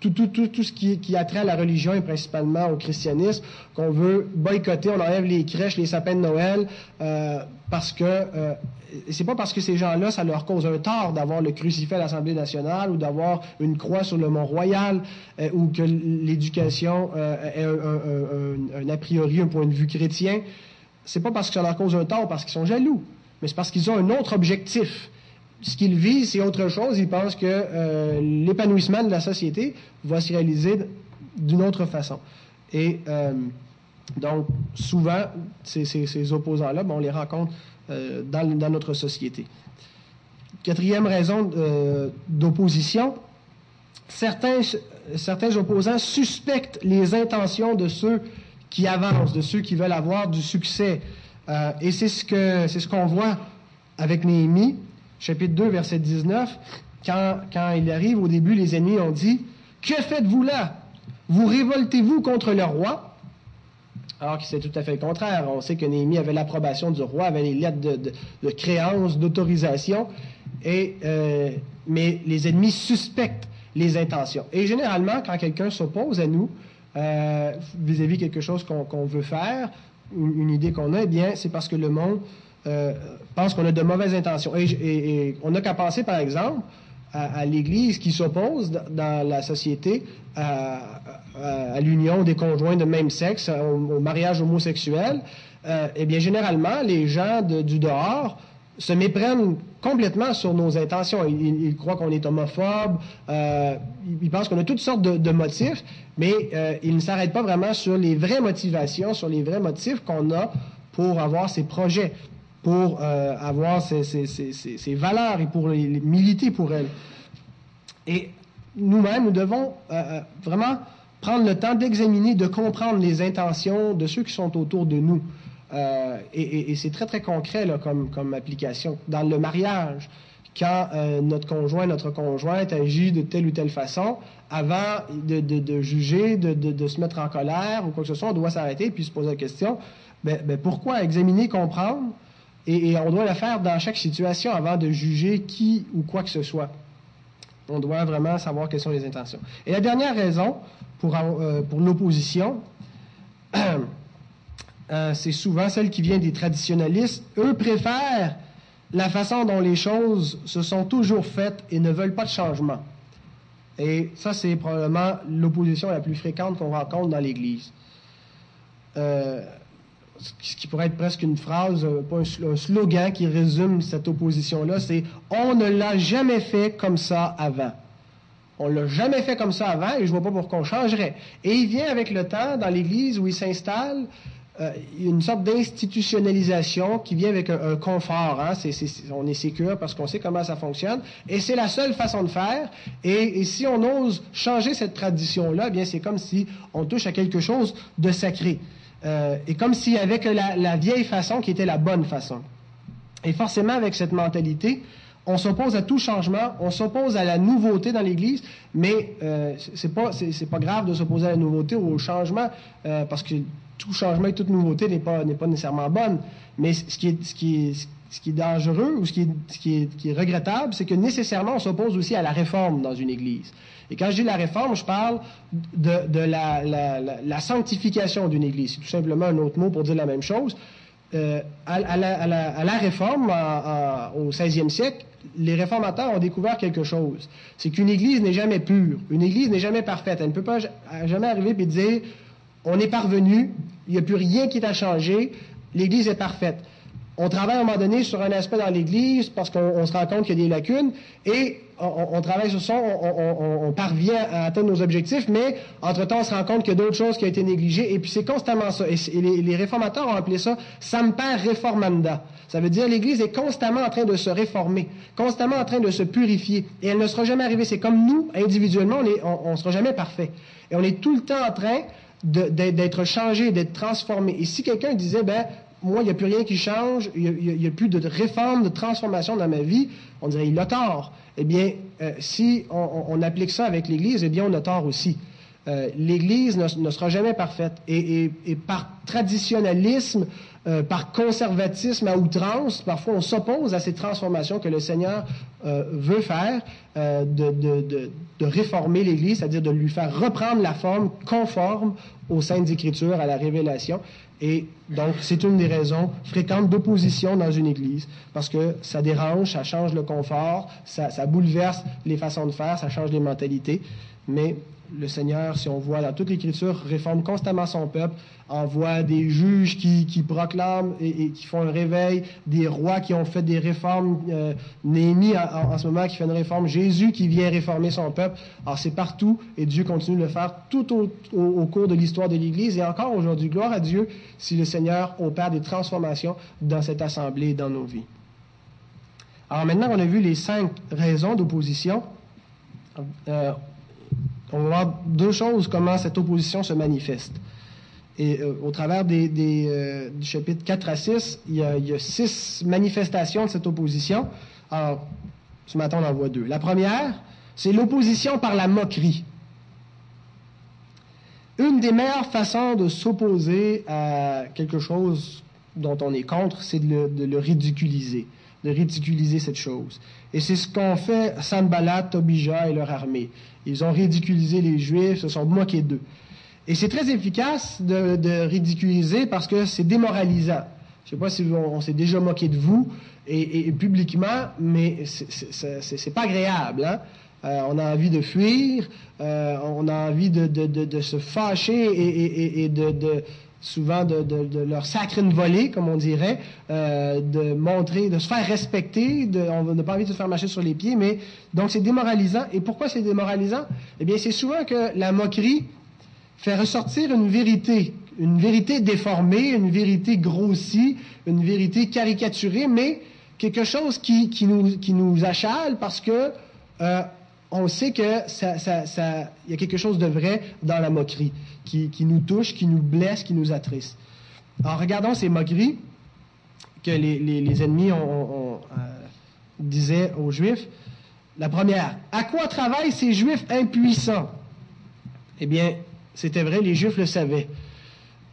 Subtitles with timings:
[0.00, 2.76] tout, tout, tout, tout, ce qui, qui, a trait à la religion et principalement au
[2.76, 6.66] christianisme, qu'on veut boycotter, on enlève les crèches, les sapins de Noël,
[7.00, 8.54] euh, parce que euh,
[9.10, 11.98] c'est pas parce que ces gens-là, ça leur cause un tort d'avoir le crucifix à
[11.98, 15.00] l'Assemblée nationale ou d'avoir une croix sur le Mont Royal
[15.40, 19.86] euh, ou que l'éducation euh, est un, un, un, a priori un point de vue
[19.86, 20.40] chrétien.
[21.04, 23.02] C'est pas parce que ça leur cause un tort parce qu'ils sont jaloux,
[23.40, 25.10] mais c'est parce qu'ils ont un autre objectif
[25.62, 26.98] ce qu'ils visent, c'est autre chose.
[26.98, 30.78] Ils pensent que euh, l'épanouissement de la société va se réaliser
[31.36, 32.18] d'une autre façon.
[32.72, 33.32] Et euh,
[34.16, 35.24] donc, souvent,
[35.62, 37.52] ces, opposants-là, on les rencontre
[37.90, 39.46] euh, dans, notre société.
[40.62, 41.50] Quatrième raison
[42.28, 43.14] d'opposition,
[44.08, 44.60] certains,
[45.56, 48.20] opposants suspectent les intentions de ceux
[48.68, 51.00] qui avancent, de ceux qui veulent avoir du succès.
[51.80, 52.24] et c'est ce
[52.68, 53.38] c'est ce qu'on voit
[53.98, 54.76] avec Néhémie
[55.22, 56.58] chapitre 2, verset 19,
[57.06, 59.40] quand, quand il arrive au début, les ennemis ont dit,
[59.80, 60.76] Que faites-vous là?
[61.28, 63.08] Vous révoltez-vous contre le roi
[64.20, 65.46] alors que c'est tout à fait le contraire.
[65.52, 70.06] On sait que Néhémie avait l'approbation du roi, avait les lettres de, créance, d'autorisation,
[70.64, 71.50] et, euh,
[71.88, 74.44] mais les ennemis suspectent les intentions.
[74.52, 76.48] Et généralement, quand quelqu'un s'oppose à nous,
[76.94, 79.70] euh, vis-à-vis quelque chose qu'on veut faire,
[80.16, 82.20] une, idée qu'on a, eh bien, c'est parce que le monde
[82.66, 82.94] euh,
[83.34, 84.54] pense qu'on a de mauvaises intentions.
[84.56, 86.60] Et, on n'a qu'à penser, par exemple,
[87.12, 90.04] à, l'Église qui s'oppose dans la société
[90.36, 90.80] à,
[91.80, 95.20] l'union des conjoints de même sexe, au, mariage homosexuel.
[95.64, 98.38] Euh, eh bien, généralement, les gens du dehors
[98.78, 101.24] se méprennent complètement sur nos intentions.
[101.26, 102.98] Ils, croient qu'on est homophobe,
[103.28, 103.76] euh,
[104.20, 105.84] ils pensent qu'on a toutes sortes de, motifs,
[106.16, 110.02] mais euh, ils ne s'arrêtent pas vraiment sur les vraies motivations, sur les vrais motifs
[110.04, 110.52] qu'on a
[110.92, 112.12] pour avoir ces projets,
[112.62, 116.88] pour euh, avoir ces, valeurs et pour les, militer pour elles.
[118.06, 118.30] Et
[118.76, 120.78] nous-mêmes, nous devons euh, vraiment
[121.20, 125.22] prendre le temps d'examiner, de comprendre les intentions de ceux qui sont autour de nous.
[125.72, 128.98] Euh, et, c'est très, très concret là, comme, comme application.
[129.08, 130.10] Dans le mariage,
[130.58, 134.18] quand euh, notre conjoint, notre conjointe agit de telle ou telle façon,
[134.50, 138.28] avant de, de, juger, de, de, se mettre en colère ou quoi que ce soit,
[138.28, 139.78] on doit s'arrêter puis se poser la question,
[140.24, 142.02] ben, ben pourquoi examiner, comprendre,
[142.66, 146.30] et, on doit le faire dans chaque situation avant de juger qui ou quoi que
[146.30, 146.70] ce soit.
[147.68, 149.40] On doit vraiment savoir quelles sont les intentions.
[149.66, 150.56] Et la dernière raison
[150.98, 152.60] pour, euh, pour l'opposition,
[154.92, 157.24] Euh, c'est souvent celle qui vient des traditionalistes.
[157.38, 158.36] Eux préfèrent
[158.92, 162.82] la façon dont les choses se sont toujours faites et ne veulent pas de changement.
[163.78, 167.72] Et ça, c'est probablement l'opposition la plus fréquente qu'on rencontre dans l'Église.
[168.98, 169.42] Euh,
[170.40, 175.04] ce qui pourrait être presque une phrase, pas un slogan qui résume cette opposition-là, c'est
[175.30, 177.72] On ne l'a jamais fait comme ça avant.
[178.58, 180.64] On ne l'a jamais fait comme ça avant et je ne vois pas pourquoi on
[180.64, 181.16] changerait.
[181.42, 184.06] Et il vient avec le temps dans l'Église où il s'installe
[184.60, 188.38] euh, une sorte d'institutionnalisation qui vient avec un, confort.
[188.38, 188.52] Hein?
[189.10, 191.00] on est sécure parce qu'on sait comment ça fonctionne.
[191.26, 192.68] Et c'est la seule façon de faire.
[193.02, 197.12] Et, si on ose changer cette tradition-là, eh bien c'est comme si on touche à
[197.12, 198.60] quelque chose de sacré.
[199.04, 202.40] Euh, et comme si avec la, la vieille façon qui était la bonne façon.
[203.24, 204.82] Et forcément, avec cette mentalité,
[205.26, 208.42] on s'oppose à tout changement, on s'oppose à la nouveauté dans l'Église,
[208.74, 212.50] mais euh, c'est pas c'est, pas grave de s'opposer à la nouveauté ou au changement
[212.86, 213.36] euh, parce que
[213.78, 216.18] tout changement et toute nouveauté n'est pas n'est pas nécessairement bonne.
[216.58, 219.58] Mais ce qui est ce qui ce qui est dangereux ou ce qui est, ce
[219.58, 222.94] qui est, qui est regrettable, c'est que nécessairement on s'oppose aussi à la réforme dans
[222.94, 223.52] une Église.
[223.92, 225.20] Et quand je dis la réforme, je parle
[225.52, 228.72] de, la, sanctification d'une Église.
[228.74, 230.56] C'est tout simplement un autre mot pour dire la même chose.
[231.12, 233.30] Euh, à, à, la, à, réforme
[234.16, 235.04] au 16e siècle,
[235.36, 237.28] les réformateurs ont découvert quelque chose.
[237.58, 238.98] C'est qu'une Église n'est jamais pure.
[239.10, 240.20] Une Église n'est jamais parfaite.
[240.22, 240.60] Elle ne peut pas
[241.04, 242.00] jamais arriver et dire
[242.64, 243.50] on est parvenu,
[243.88, 245.32] il n'y a plus rien qui t'a changé,
[245.74, 246.64] l'Église est parfaite.
[247.18, 250.06] On travaille à un moment donné sur un aspect dans l'Église parce qu'on se rend
[250.06, 250.92] compte qu'il y a des lacunes
[251.26, 256.32] et on, travaille sur ça, on, parvient à atteindre nos objectifs, mais entre-temps, on se
[256.32, 258.70] rend compte qu'il y a d'autres choses qui ont été négligées et puis c'est constamment
[258.70, 258.86] ça.
[258.88, 262.22] Et, les, réformateurs ont appelé ça Samper Reformanda.
[262.48, 265.90] Ça veut dire l'Église est constamment en train de se réformer, constamment en train de
[265.90, 267.64] se purifier et elle ne sera jamais arrivée.
[267.64, 269.00] C'est comme nous, individuellement,
[269.44, 270.30] on ne sera jamais parfait.
[270.70, 271.80] Et on est tout le temps en train
[272.24, 274.36] d'être changé, d'être transformé.
[274.38, 275.44] Et si quelqu'un disait, ben,
[275.82, 278.68] moi, il n'y a plus rien qui change, il n'y a, plus de réforme, de
[278.68, 279.88] transformation dans ma vie,
[280.20, 281.12] on dirait, il a tort.
[281.36, 285.16] Eh bien, euh, si on, applique ça avec l'Église, eh bien, on a tort aussi.
[285.68, 287.74] Euh, L'Église ne, sera jamais parfaite.
[287.88, 288.30] Et,
[288.66, 290.26] par traditionnalisme,
[290.66, 295.24] euh, par conservatisme à outrance, parfois on s'oppose à ces transformations que le Seigneur
[295.64, 296.60] veut faire,
[296.96, 301.94] de, de, réformer l'Église, c'est-à-dire de lui faire reprendre la forme conforme
[302.28, 304.00] aux Saintes Écritures, à la révélation.
[304.40, 309.52] Et donc, c'est une des raisons fréquentes d'opposition dans une Église, parce que ça dérange,
[309.52, 313.80] ça change le confort, ça, bouleverse les façons de faire, ça change les mentalités.
[314.28, 314.56] Mais
[314.98, 318.14] le Seigneur, si on voit dans toute l'Écriture, réforme constamment son peuple,
[318.48, 323.42] envoie des juges qui, proclament et, qui font un réveil, des rois qui ont fait
[323.42, 324.52] des réformes, euh,
[324.84, 328.38] Néhémie en, ce moment qui fait une réforme, Jésus qui vient réformer son peuple.
[328.66, 332.28] Alors c'est partout et Dieu continue de le faire tout au, au cours de l'histoire
[332.28, 333.48] de l'Église et encore aujourd'hui.
[333.48, 334.81] Gloire à Dieu si le Seigneur
[335.18, 338.04] opère des transformations dans cette assemblée et dans nos vies.
[339.50, 342.02] Alors maintenant qu'on a vu les cinq raisons d'opposition,
[343.28, 343.52] euh,
[344.52, 347.32] on va voir deux choses, comment cette opposition se manifeste.
[348.18, 349.30] Et euh, au travers des,
[349.68, 354.28] euh, du chapitre 4 à 6, il y, a, six manifestations de cette opposition.
[354.70, 355.06] Alors,
[355.66, 356.44] ce matin, on en voit deux.
[356.44, 357.14] La première,
[357.56, 359.24] c'est l'opposition par la moquerie.
[361.62, 365.42] Une des meilleures façons de s'opposer à quelque chose
[365.76, 368.26] dont on est contre, c'est de, le, ridiculiser,
[368.64, 370.00] de ridiculiser cette chose.
[370.34, 373.30] Et c'est ce qu'ont fait Sanballat, Tobija et leur armée.
[373.66, 376.00] Ils ont ridiculisé les Juifs, se sont moqués d'eux.
[376.68, 380.64] Et c'est très efficace de, ridiculiser parce que c'est démoralisant.
[381.04, 382.88] Je ne sais pas si on, s'est déjà moqué de vous
[383.26, 386.84] et, publiquement, mais c'est pas agréable.
[386.84, 387.00] Hein?
[387.44, 388.88] Euh, on a envie de fuir,
[389.20, 393.24] euh, on a envie de, se fâcher et, de,
[393.60, 396.38] souvent de, leur sacrer une volée, comme on dirait,
[396.70, 400.46] euh, de montrer, de se faire respecter, on n'a pas envie de se faire marcher
[400.46, 401.18] sur les pieds, mais
[401.52, 402.44] donc c'est démoralisant.
[402.52, 403.64] Et pourquoi c'est démoralisant?
[403.98, 405.64] Eh bien, c'est souvent que la moquerie
[406.36, 413.00] fait ressortir une vérité, une vérité déformée, une vérité grossie, une vérité caricaturée, mais
[413.36, 416.30] quelque chose qui, nous, qui nous achale parce que
[417.52, 418.56] on sait que ça,
[419.48, 421.32] y a quelque chose de vrai dans la moquerie,
[421.64, 423.96] qui, nous touche, qui nous blesse, qui nous attriste.
[424.64, 425.78] En regardant ces moqueries
[426.82, 428.56] que les, ennemis euh,
[429.60, 430.66] disaient aux Juifs,
[431.38, 434.30] la première, à quoi travaillent ces Juifs impuissants
[435.38, 435.74] Eh bien,
[436.14, 437.48] c'était vrai, les Juifs le savaient.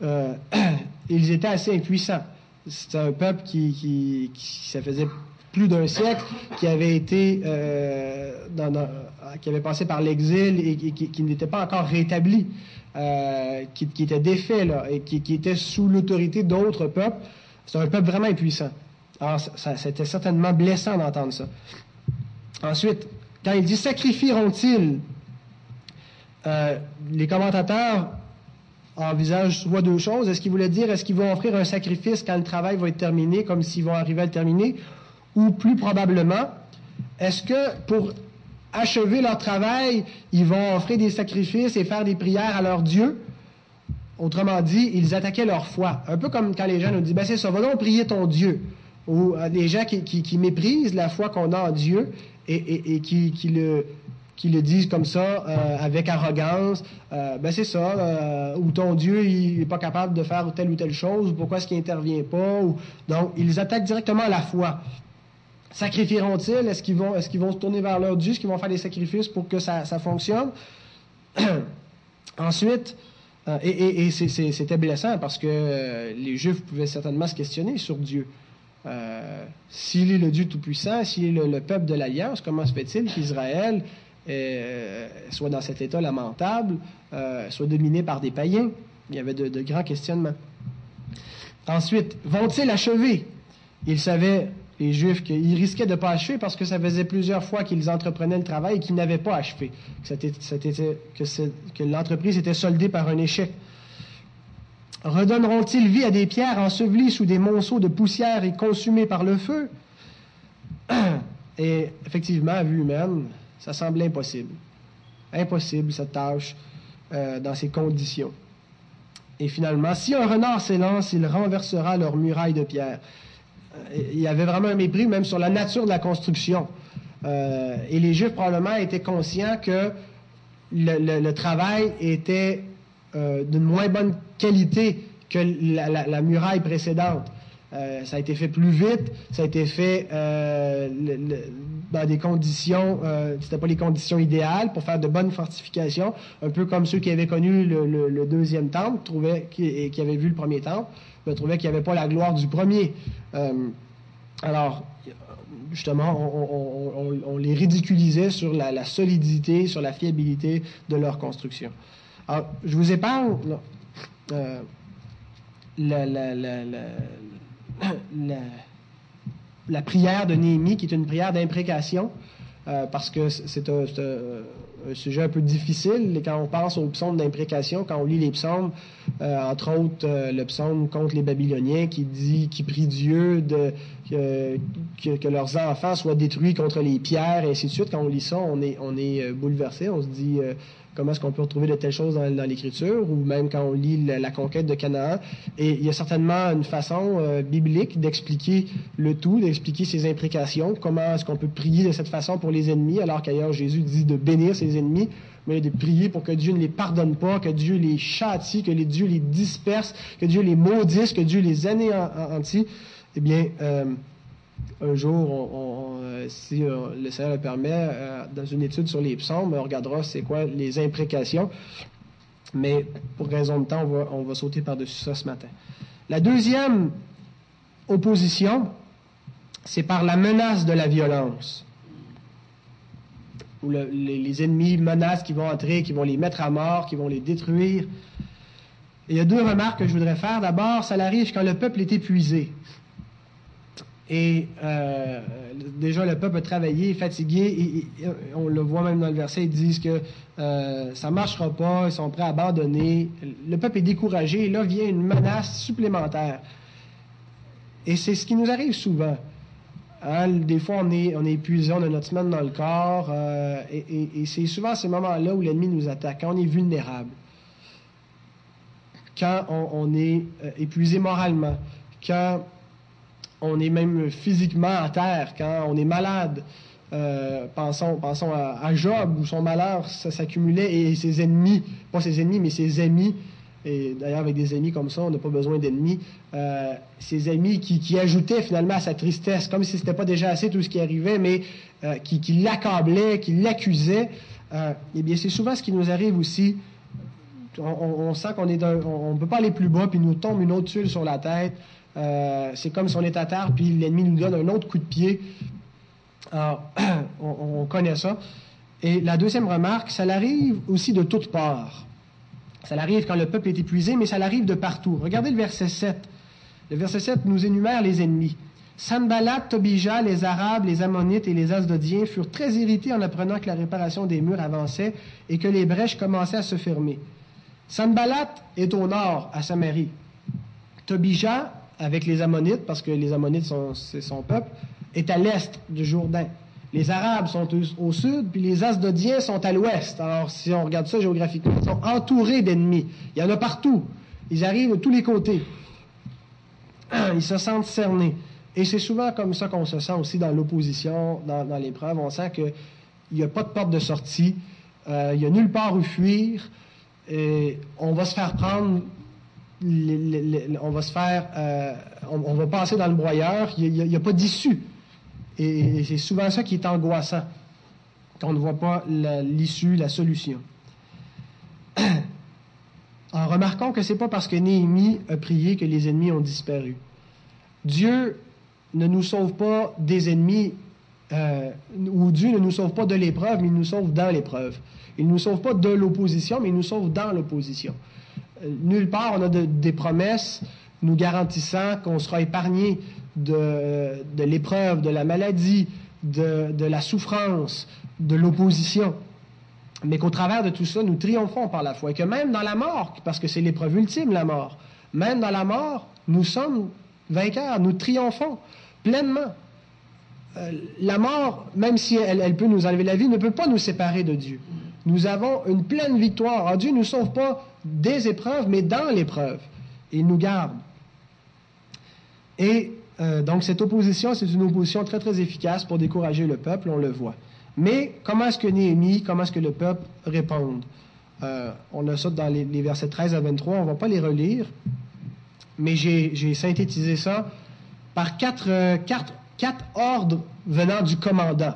[0.01, 0.33] Euh,
[1.09, 2.23] ils étaient assez impuissants.
[2.67, 5.07] C'était un peuple qui, qui, qui, faisait
[5.51, 6.23] plus d'un siècle,
[6.57, 8.33] qui avait été euh,
[9.41, 12.47] qui avait passé par l'exil et, qui, n'était pas encore rétabli,
[12.95, 17.17] euh, qui, était défait et qui, était sous l'autorité d'autres peuples.
[17.65, 18.71] C'est un peuple vraiment impuissant.
[19.19, 19.39] Alors,
[19.75, 21.47] c'était certainement blessant d'entendre ça.
[22.63, 23.07] Ensuite,
[23.43, 24.99] quand il dit sacrifieront-ils,
[26.47, 26.77] euh,
[27.11, 28.09] les commentateurs
[28.95, 30.27] envisagent soit deux choses.
[30.27, 32.97] Est-ce qu'il voulait dire, est-ce qu'ils vont offrir un sacrifice quand le travail va être
[32.97, 34.75] terminé, comme s'ils vont arriver à le terminer,
[35.39, 36.49] ou plus probablement,
[37.19, 38.11] est-ce que pour
[38.73, 43.21] achever leur travail, ils vont offrir des sacrifices et faire des prières à leur Dieu?
[44.17, 46.01] Autrement dit, ils attaquaient leur foi.
[46.07, 48.27] Un peu comme quand les gens nous disent, ben c'est ça, va donc prier ton
[48.27, 48.61] Dieu.
[49.07, 52.11] Ou euh, des gens qui, méprisent la foi qu'on a en Dieu
[52.49, 58.93] et, qui, le, disent comme ça, euh, avec arrogance, euh, ben c'est ça, ou ton
[58.95, 61.77] Dieu, il n'est pas capable de faire telle ou telle chose, ou pourquoi est-ce qu'il
[61.77, 62.61] n'intervient pas,
[63.07, 64.81] donc ils attaquent directement la foi.
[65.71, 66.67] Sacrifieront-ils?
[66.67, 68.31] Est-ce qu'ils vont, se tourner vers leur Dieu?
[68.31, 70.51] Est-ce qu'ils vont faire des sacrifices pour que ça, fonctionne?
[72.37, 72.95] Ensuite,
[73.47, 78.27] euh, et, c'était blessant parce que euh, les Juifs pouvaient certainement se questionner sur Dieu.
[78.85, 83.05] Euh, s'il est le Dieu Tout-Puissant, s'il est le, peuple de l'Alliance, comment se fait-il
[83.05, 83.83] qu'Israël
[85.31, 86.75] soit dans cet état lamentable,
[87.49, 88.69] soit dominé par des païens?
[89.09, 90.35] Il y avait de grands questionnements.
[91.67, 93.25] Ensuite, vont-ils achever?
[93.85, 97.43] Ils savaient les Juifs qu'ils risquaient de ne pas achever parce que ça faisait plusieurs
[97.43, 99.71] fois qu'ils entreprenaient le travail et qu'ils n'avaient pas achevé,
[100.07, 103.51] que, l'entreprise était soldée par un échec.
[105.03, 109.37] Redonneront-ils vie à des pierres ensevelies sous des monceaux de poussière et consumées par le
[109.37, 109.69] feu?
[111.57, 113.25] Et effectivement, à vue humaine,
[113.59, 114.53] ça semblait impossible.
[115.33, 116.55] Impossible, cette tâche,
[117.13, 118.31] euh, dans ces conditions.
[119.39, 122.99] Et finalement, si un renard s'élance, il renversera leur muraille de pierre
[123.93, 126.67] il y avait vraiment un mépris même sur la nature de la construction.
[127.25, 129.91] Euh, et les Juifs probablement étaient conscients que
[130.71, 132.63] le, travail était
[133.15, 137.25] euh, d'une moins bonne qualité que la, muraille précédente.
[137.71, 140.07] Euh, ça a été fait plus vite, ça a été fait
[141.91, 142.99] dans des conditions,
[143.41, 147.11] c'était pas les conditions idéales pour faire de bonnes fortifications, un peu comme ceux qui
[147.11, 150.87] avaient connu le, deuxième temple, trouvaient, qui, qui avaient vu le premier temple
[151.29, 152.93] je trouvais qu'il n'y avait pas la gloire du premier.
[153.33, 153.69] Euh,
[154.41, 154.83] alors,
[155.71, 156.33] justement,
[157.25, 161.71] on, les ridiculisait sur la, solidité, sur la fiabilité de leur construction.
[162.27, 163.37] Alors, je vous épargne
[164.31, 164.61] euh,
[165.77, 166.05] la,
[169.67, 172.11] la, prière de Néhémie, qui est une prière d'imprécation,
[172.67, 173.85] euh, parce que c'est un,
[174.89, 178.31] un sujet un peu difficile quand on pense aux psaumes d'imprécation, quand on lit les
[178.31, 178.71] psaumes,
[179.21, 183.73] euh, entre autres euh, le psaume contre les Babyloniens qui dit, qui prie Dieu de,
[184.09, 187.91] que, leurs enfants soient détruits contre les pierres et ainsi de suite.
[187.91, 190.39] Quand on lit ça, on est, on est euh, bouleversé, on se dit
[190.99, 194.05] comment est-ce qu'on peut retrouver de telles choses dans, l'Écriture, ou même quand on lit
[194.05, 195.19] la, conquête de Canaan.
[195.57, 198.65] Et il y a certainement une façon biblique d'expliquer
[198.97, 202.69] le tout, d'expliquer ces imprécations, comment est-ce qu'on peut prier de cette façon pour les
[202.69, 205.07] ennemis, alors qu'ailleurs Jésus dit de bénir ses ennemis,
[205.47, 208.71] mais de prier pour que Dieu ne les pardonne pas, que Dieu les châtie, que
[208.71, 212.67] Dieu les disperse, que Dieu les maudisse, que Dieu les anéantit.
[213.15, 213.85] Eh bien, euh,
[214.81, 217.89] un jour, euh, si euh, le Seigneur le permet,
[218.33, 221.49] dans une étude sur les psaumes, on regardera c'est quoi les imprécations.
[222.53, 222.85] Mais
[223.17, 225.47] pour raison de temps, on va, sauter par-dessus ça ce matin.
[226.09, 226.91] La deuxième
[227.87, 228.69] opposition,
[229.65, 231.65] c'est par la menace de la violence.
[233.61, 237.09] Où les, ennemis menacent qui vont entrer, qui vont les mettre à mort, qui vont
[237.09, 237.83] les détruire.
[239.09, 240.39] Il y a deux remarques que je voudrais faire.
[240.39, 242.53] D'abord, ça arrive quand le peuple est épuisé.
[244.09, 245.21] Et euh,
[245.79, 249.49] déjà, le peuple a travaillé, fatigué, et, on le voit même dans le verset, ils
[249.49, 250.01] disent que
[250.39, 253.09] euh, ça ne marchera pas, ils sont prêts à abandonner.
[253.47, 256.39] Le peuple est découragé, et là vient une menace supplémentaire.
[257.85, 259.15] Et c'est ce qui nous arrive souvent.
[260.01, 263.09] Hein, des fois, on est, on est épuisé, on a notre semaine dans le corps,
[263.11, 267.11] euh, et, c'est souvent ces moments-là où l'ennemi nous attaque, quand on est vulnérable
[269.19, 270.23] quand on, est
[270.57, 271.57] épuisé moralement,
[272.05, 272.41] quand
[273.41, 276.43] on est même physiquement à terre, quand on est malade.
[276.91, 277.99] Euh, pensons,
[278.33, 283.13] à, Job, où son malheur s'accumulait et ses ennemis, pas ses ennemis, mais ses amis,
[283.63, 285.99] et d'ailleurs avec des amis comme ça, on n'a pas besoin d'ennemis,
[286.33, 290.29] euh, ses amis qui, ajoutaient finalement à sa tristesse, comme si ce n'était pas déjà
[290.29, 291.43] assez tout ce qui arrivait, mais
[292.03, 294.09] qui, qui l'accablaient, qui l'accusaient.
[294.51, 296.57] eh bien, c'est souvent ce qui nous arrive aussi
[297.61, 300.51] on, sent qu'on est on ne peut pas aller plus bas, puis nous tombe une
[300.51, 301.53] autre tuile sur la tête.
[301.97, 304.77] Euh, c'est comme si on est à terre, puis l'ennemi nous donne un autre coup
[304.77, 305.21] de pied.
[306.31, 306.63] Alors,
[307.21, 308.17] on, connaît ça.
[308.81, 311.85] Et la deuxième remarque, ça arrive aussi de toutes parts.
[312.63, 314.99] Ça arrive quand le peuple est épuisé, mais ça arrive de partout.
[315.01, 316.07] Regardez le verset 7.
[316.69, 318.37] Le verset 7 nous énumère les ennemis.
[318.77, 323.47] Sanballat, Tobija, les Arabes, les Ammonites et les Asdodiens furent très irrités en apprenant que
[323.47, 324.93] la réparation des murs avançait
[325.27, 326.97] et que les brèches commençaient à se fermer.
[327.67, 329.89] Sanballat est au nord, à Samarie.
[330.85, 334.49] Tobija, avec les Ammonites, parce que les Ammonites, c'est son peuple,
[334.93, 336.25] est à l'est du Jourdain.
[336.71, 337.47] Les Arabes sont
[337.79, 339.99] au, sud, puis les Asdodiens sont à l'ouest.
[339.99, 342.85] Alors, si on regarde ça géographiquement, ils sont entourés d'ennemis.
[343.15, 343.83] Il y en a partout.
[344.29, 345.41] Ils arrivent de tous les côtés.
[347.15, 348.15] Ils se sentent cernés.
[348.55, 351.97] Et c'est souvent comme ça qu'on se sent aussi dans l'opposition, dans, l'épreuve.
[351.97, 352.53] On sent qu'il
[353.11, 354.35] n'y a pas de porte de sortie.
[354.87, 356.49] Euh, il n'y a nulle part où fuir
[357.77, 358.81] on va se faire prendre,
[359.61, 361.73] on va se faire, euh,
[362.09, 364.61] on, va passer dans le broyeur, il n'y a, pas d'issue.
[365.37, 367.23] Et, c'est souvent ça qui est angoissant,
[368.19, 370.39] quand on ne voit pas l'issue, la, solution.
[373.11, 376.77] En remarquant que c'est pas parce que Néhémie a prié que les ennemis ont disparu.
[377.65, 378.19] Dieu
[378.75, 380.53] ne nous sauve pas des ennemis,
[381.11, 384.59] euh, ou Dieu ne nous sauve pas de l'épreuve, mais il nous sauve dans l'épreuve.
[384.99, 387.73] Il ne nous sauve pas de l'opposition, mais il nous sauve dans l'opposition.
[388.43, 390.41] Nulle part on a des promesses
[390.81, 392.79] nous garantissant qu'on sera épargné
[393.15, 395.67] de, l'épreuve, de la maladie,
[396.03, 397.67] de, la souffrance,
[397.99, 398.95] de l'opposition.
[399.83, 401.91] Mais qu'au travers de tout ça, nous triomphons par la foi.
[401.91, 404.57] Et que même dans la mort, parce que c'est l'épreuve ultime, la mort,
[404.93, 406.69] même dans la mort, nous sommes
[407.09, 408.37] vainqueurs, nous triomphons
[408.83, 409.33] pleinement.
[410.37, 413.57] Euh, la mort, même si elle, peut nous enlever la vie, ne peut pas nous
[413.57, 414.39] séparer de Dieu
[414.85, 416.57] nous avons une pleine victoire.
[416.57, 419.39] Dieu ne nous sauve pas des épreuves, mais dans l'épreuve.
[419.91, 420.51] Il nous garde.
[422.37, 426.69] Et euh, donc, cette opposition, c'est une opposition très, très efficace pour décourager le peuple,
[426.69, 427.15] on le voit.
[427.57, 430.61] Mais comment est-ce que Néhémie, comment est-ce que le peuple répond
[431.23, 433.99] euh, On a ça dans les, versets 13 à 23, on ne va pas les
[433.99, 434.45] relire,
[435.57, 437.29] mais j'ai synthétisé ça
[437.93, 439.13] par quatre, euh, quatre,
[439.75, 441.53] ordres venant du commandant.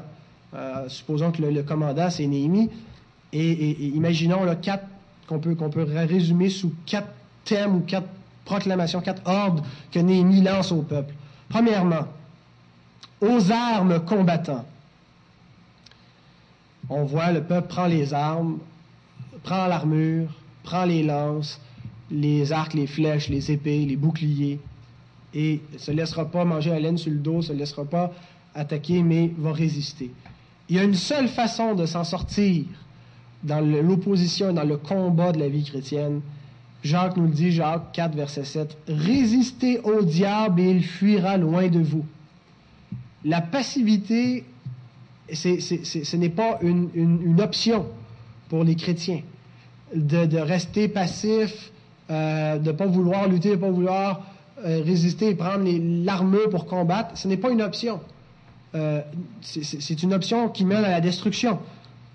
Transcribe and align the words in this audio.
supposons 0.87 1.31
que 1.31 1.41
le 1.41 1.63
commandant, 1.63 2.09
c'est 2.09 2.27
Néhémie. 2.27 2.69
Et, 3.33 3.87
imaginons 3.95 4.43
là, 4.43 4.55
quatre 4.55 4.85
qu'on 5.27 5.39
peut, 5.39 5.55
peut 5.55 5.83
résumer 5.83 6.49
sous 6.49 6.73
quatre 6.85 7.09
thèmes 7.45 7.75
ou 7.75 7.79
quatre 7.79 8.07
proclamations, 8.45 9.01
quatre 9.01 9.21
ordres 9.25 9.63
que 9.91 9.99
Néhémie 9.99 10.41
lance 10.41 10.71
au 10.71 10.81
peuple. 10.81 11.13
Premièrement, 11.49 12.07
aux 13.21 13.51
armes 13.51 13.99
combattants. 14.05 14.65
On 16.89 17.05
voit 17.05 17.31
le 17.31 17.43
peuple 17.43 17.67
prend 17.69 17.87
les 17.87 18.13
armes, 18.13 18.59
prend 19.43 19.67
l'armure, 19.67 20.29
prend 20.63 20.85
les 20.85 21.03
lances, 21.03 21.59
les 22.11 22.51
arcs, 22.51 22.73
les 22.73 22.87
flèches, 22.87 23.29
les 23.29 23.51
épées, 23.51 23.85
les 23.85 23.95
boucliers, 23.95 24.59
et 25.33 25.61
ne 25.71 25.77
se 25.77 25.91
laissera 25.91 26.25
pas 26.25 26.45
manger 26.45 26.69
la 26.69 26.79
laine 26.79 26.97
sur 26.97 27.11
le 27.11 27.17
dos, 27.17 27.37
ne 27.37 27.41
se 27.41 27.53
laissera 27.53 27.85
pas 27.85 28.11
attaquer, 28.53 29.01
mais 29.01 29.31
va 29.37 29.53
résister. 29.53 30.11
Il 30.69 30.75
y 30.75 30.79
a 30.79 30.83
une 30.83 30.93
seule 30.93 31.27
façon 31.27 31.73
de 31.73 31.85
s'en 31.85 32.03
sortir 32.03 32.65
dans 33.43 33.59
l'opposition 33.59 34.49
et 34.49 34.53
dans 34.53 34.63
le 34.63 34.77
combat 34.77 35.31
de 35.31 35.39
la 35.39 35.49
vie 35.49 35.63
chrétienne. 35.63 36.21
Jacques 36.83 37.15
nous 37.17 37.23
le 37.23 37.33
dit, 37.33 37.51
Jacques 37.51 37.91
4, 37.93 38.15
verset 38.15 38.43
7, 38.43 38.77
Résistez 38.87 39.79
au 39.79 40.03
diable 40.03 40.61
et 40.61 40.71
il 40.71 40.83
fuira 40.83 41.37
loin 41.37 41.67
de 41.67 41.79
vous. 41.79 42.05
La 43.25 43.39
passivité, 43.39 44.43
ce 45.31 46.15
n'est 46.15 46.29
pas 46.29 46.59
une, 46.61 47.39
option 47.41 47.85
pour 48.49 48.63
les 48.63 48.75
chrétiens 48.75 49.21
de, 49.95 50.37
rester 50.37 50.87
passif, 50.89 51.71
euh, 52.09 52.57
de 52.57 52.71
ne 52.71 52.75
pas 52.75 52.85
vouloir 52.85 53.29
lutter, 53.29 53.49
de 53.49 53.55
ne 53.55 53.59
pas 53.61 53.69
vouloir 53.69 54.25
euh, 54.65 54.81
résister 54.83 55.29
et 55.29 55.35
prendre 55.35 55.65
l'armure 56.03 56.49
pour 56.49 56.65
combattre. 56.65 57.17
Ce 57.17 57.27
n'est 57.27 57.37
pas 57.37 57.49
une 57.49 57.61
option. 57.61 58.01
Euh, 58.75 59.01
c'est 59.41 60.01
une 60.03 60.13
option 60.13 60.49
qui 60.49 60.65
mène 60.65 60.83
à 60.83 60.89
la 60.89 61.01
destruction 61.01 61.59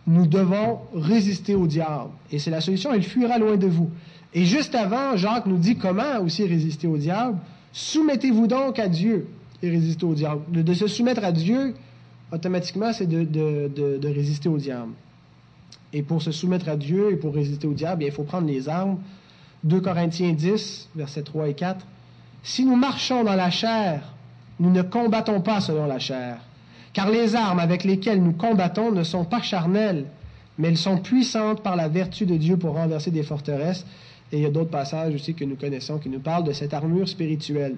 nous 0.08 0.26
devons 0.26 0.80
résister 0.94 1.54
au 1.54 1.66
diable. 1.66 2.10
Et 2.32 2.38
c'est 2.38 2.50
la 2.50 2.62
solution, 2.62 2.94
il 2.94 3.02
fuira 3.02 3.38
loin 3.38 3.56
de 3.56 3.66
vous. 3.66 3.90
Et 4.32 4.46
juste 4.46 4.74
avant, 4.74 5.16
Jacques 5.16 5.46
nous 5.46 5.58
dit 5.58 5.76
comment 5.76 6.20
aussi 6.22 6.46
résister 6.46 6.86
au 6.86 6.96
diable. 6.96 7.36
Soumettez-vous 7.72 8.46
donc 8.46 8.78
à 8.78 8.88
Dieu 8.88 9.28
et 9.62 9.68
résistez 9.68 10.06
au 10.06 10.14
diable. 10.14 10.40
De, 10.50 10.74
se 10.74 10.86
soumettre 10.86 11.24
à 11.24 11.30
Dieu, 11.30 11.74
automatiquement, 12.32 12.92
c'est 12.94 13.06
de, 13.06 14.08
résister 14.08 14.48
au 14.48 14.56
diable. 14.56 14.92
Et 15.92 16.02
pour 16.02 16.22
se 16.22 16.32
soumettre 16.32 16.70
à 16.70 16.76
Dieu 16.76 17.12
et 17.12 17.16
pour 17.16 17.34
résister 17.34 17.66
au 17.66 17.74
diable, 17.74 18.02
il 18.02 18.10
faut 18.10 18.24
prendre 18.24 18.46
les 18.46 18.68
armes. 18.68 18.98
2 19.64 19.80
Corinthiens 19.80 20.32
10, 20.32 20.88
versets 20.96 21.22
3 21.22 21.48
et 21.48 21.54
4. 21.54 21.86
Si 22.42 22.64
nous 22.64 22.76
marchons 22.76 23.24
dans 23.24 23.34
la 23.34 23.50
chair, 23.50 24.14
nous 24.58 24.70
ne 24.70 24.80
combattons 24.82 25.42
pas 25.42 25.60
selon 25.60 25.86
la 25.86 25.98
chair. 25.98 26.38
Car 26.92 27.10
les 27.10 27.34
armes 27.34 27.60
avec 27.60 27.84
lesquelles 27.84 28.22
nous 28.22 28.32
combattons 28.32 28.92
ne 28.92 29.02
sont 29.02 29.24
pas 29.24 29.42
charnelles, 29.42 30.06
mais 30.58 30.68
elles 30.68 30.76
sont 30.76 30.98
puissantes 30.98 31.62
par 31.62 31.76
la 31.76 31.88
vertu 31.88 32.26
de 32.26 32.36
Dieu 32.36 32.56
pour 32.56 32.74
renverser 32.74 33.10
des 33.10 33.22
forteresses. 33.22 33.86
Et 34.32 34.38
il 34.38 34.42
y 34.42 34.46
a 34.46 34.50
d'autres 34.50 34.70
passages 34.70 35.14
aussi 35.14 35.34
que 35.34 35.44
nous 35.44 35.56
connaissons 35.56 35.98
qui 35.98 36.08
nous 36.08 36.20
parlent 36.20 36.44
de 36.44 36.52
cette 36.52 36.74
armure 36.74 37.08
spirituelle. 37.08 37.76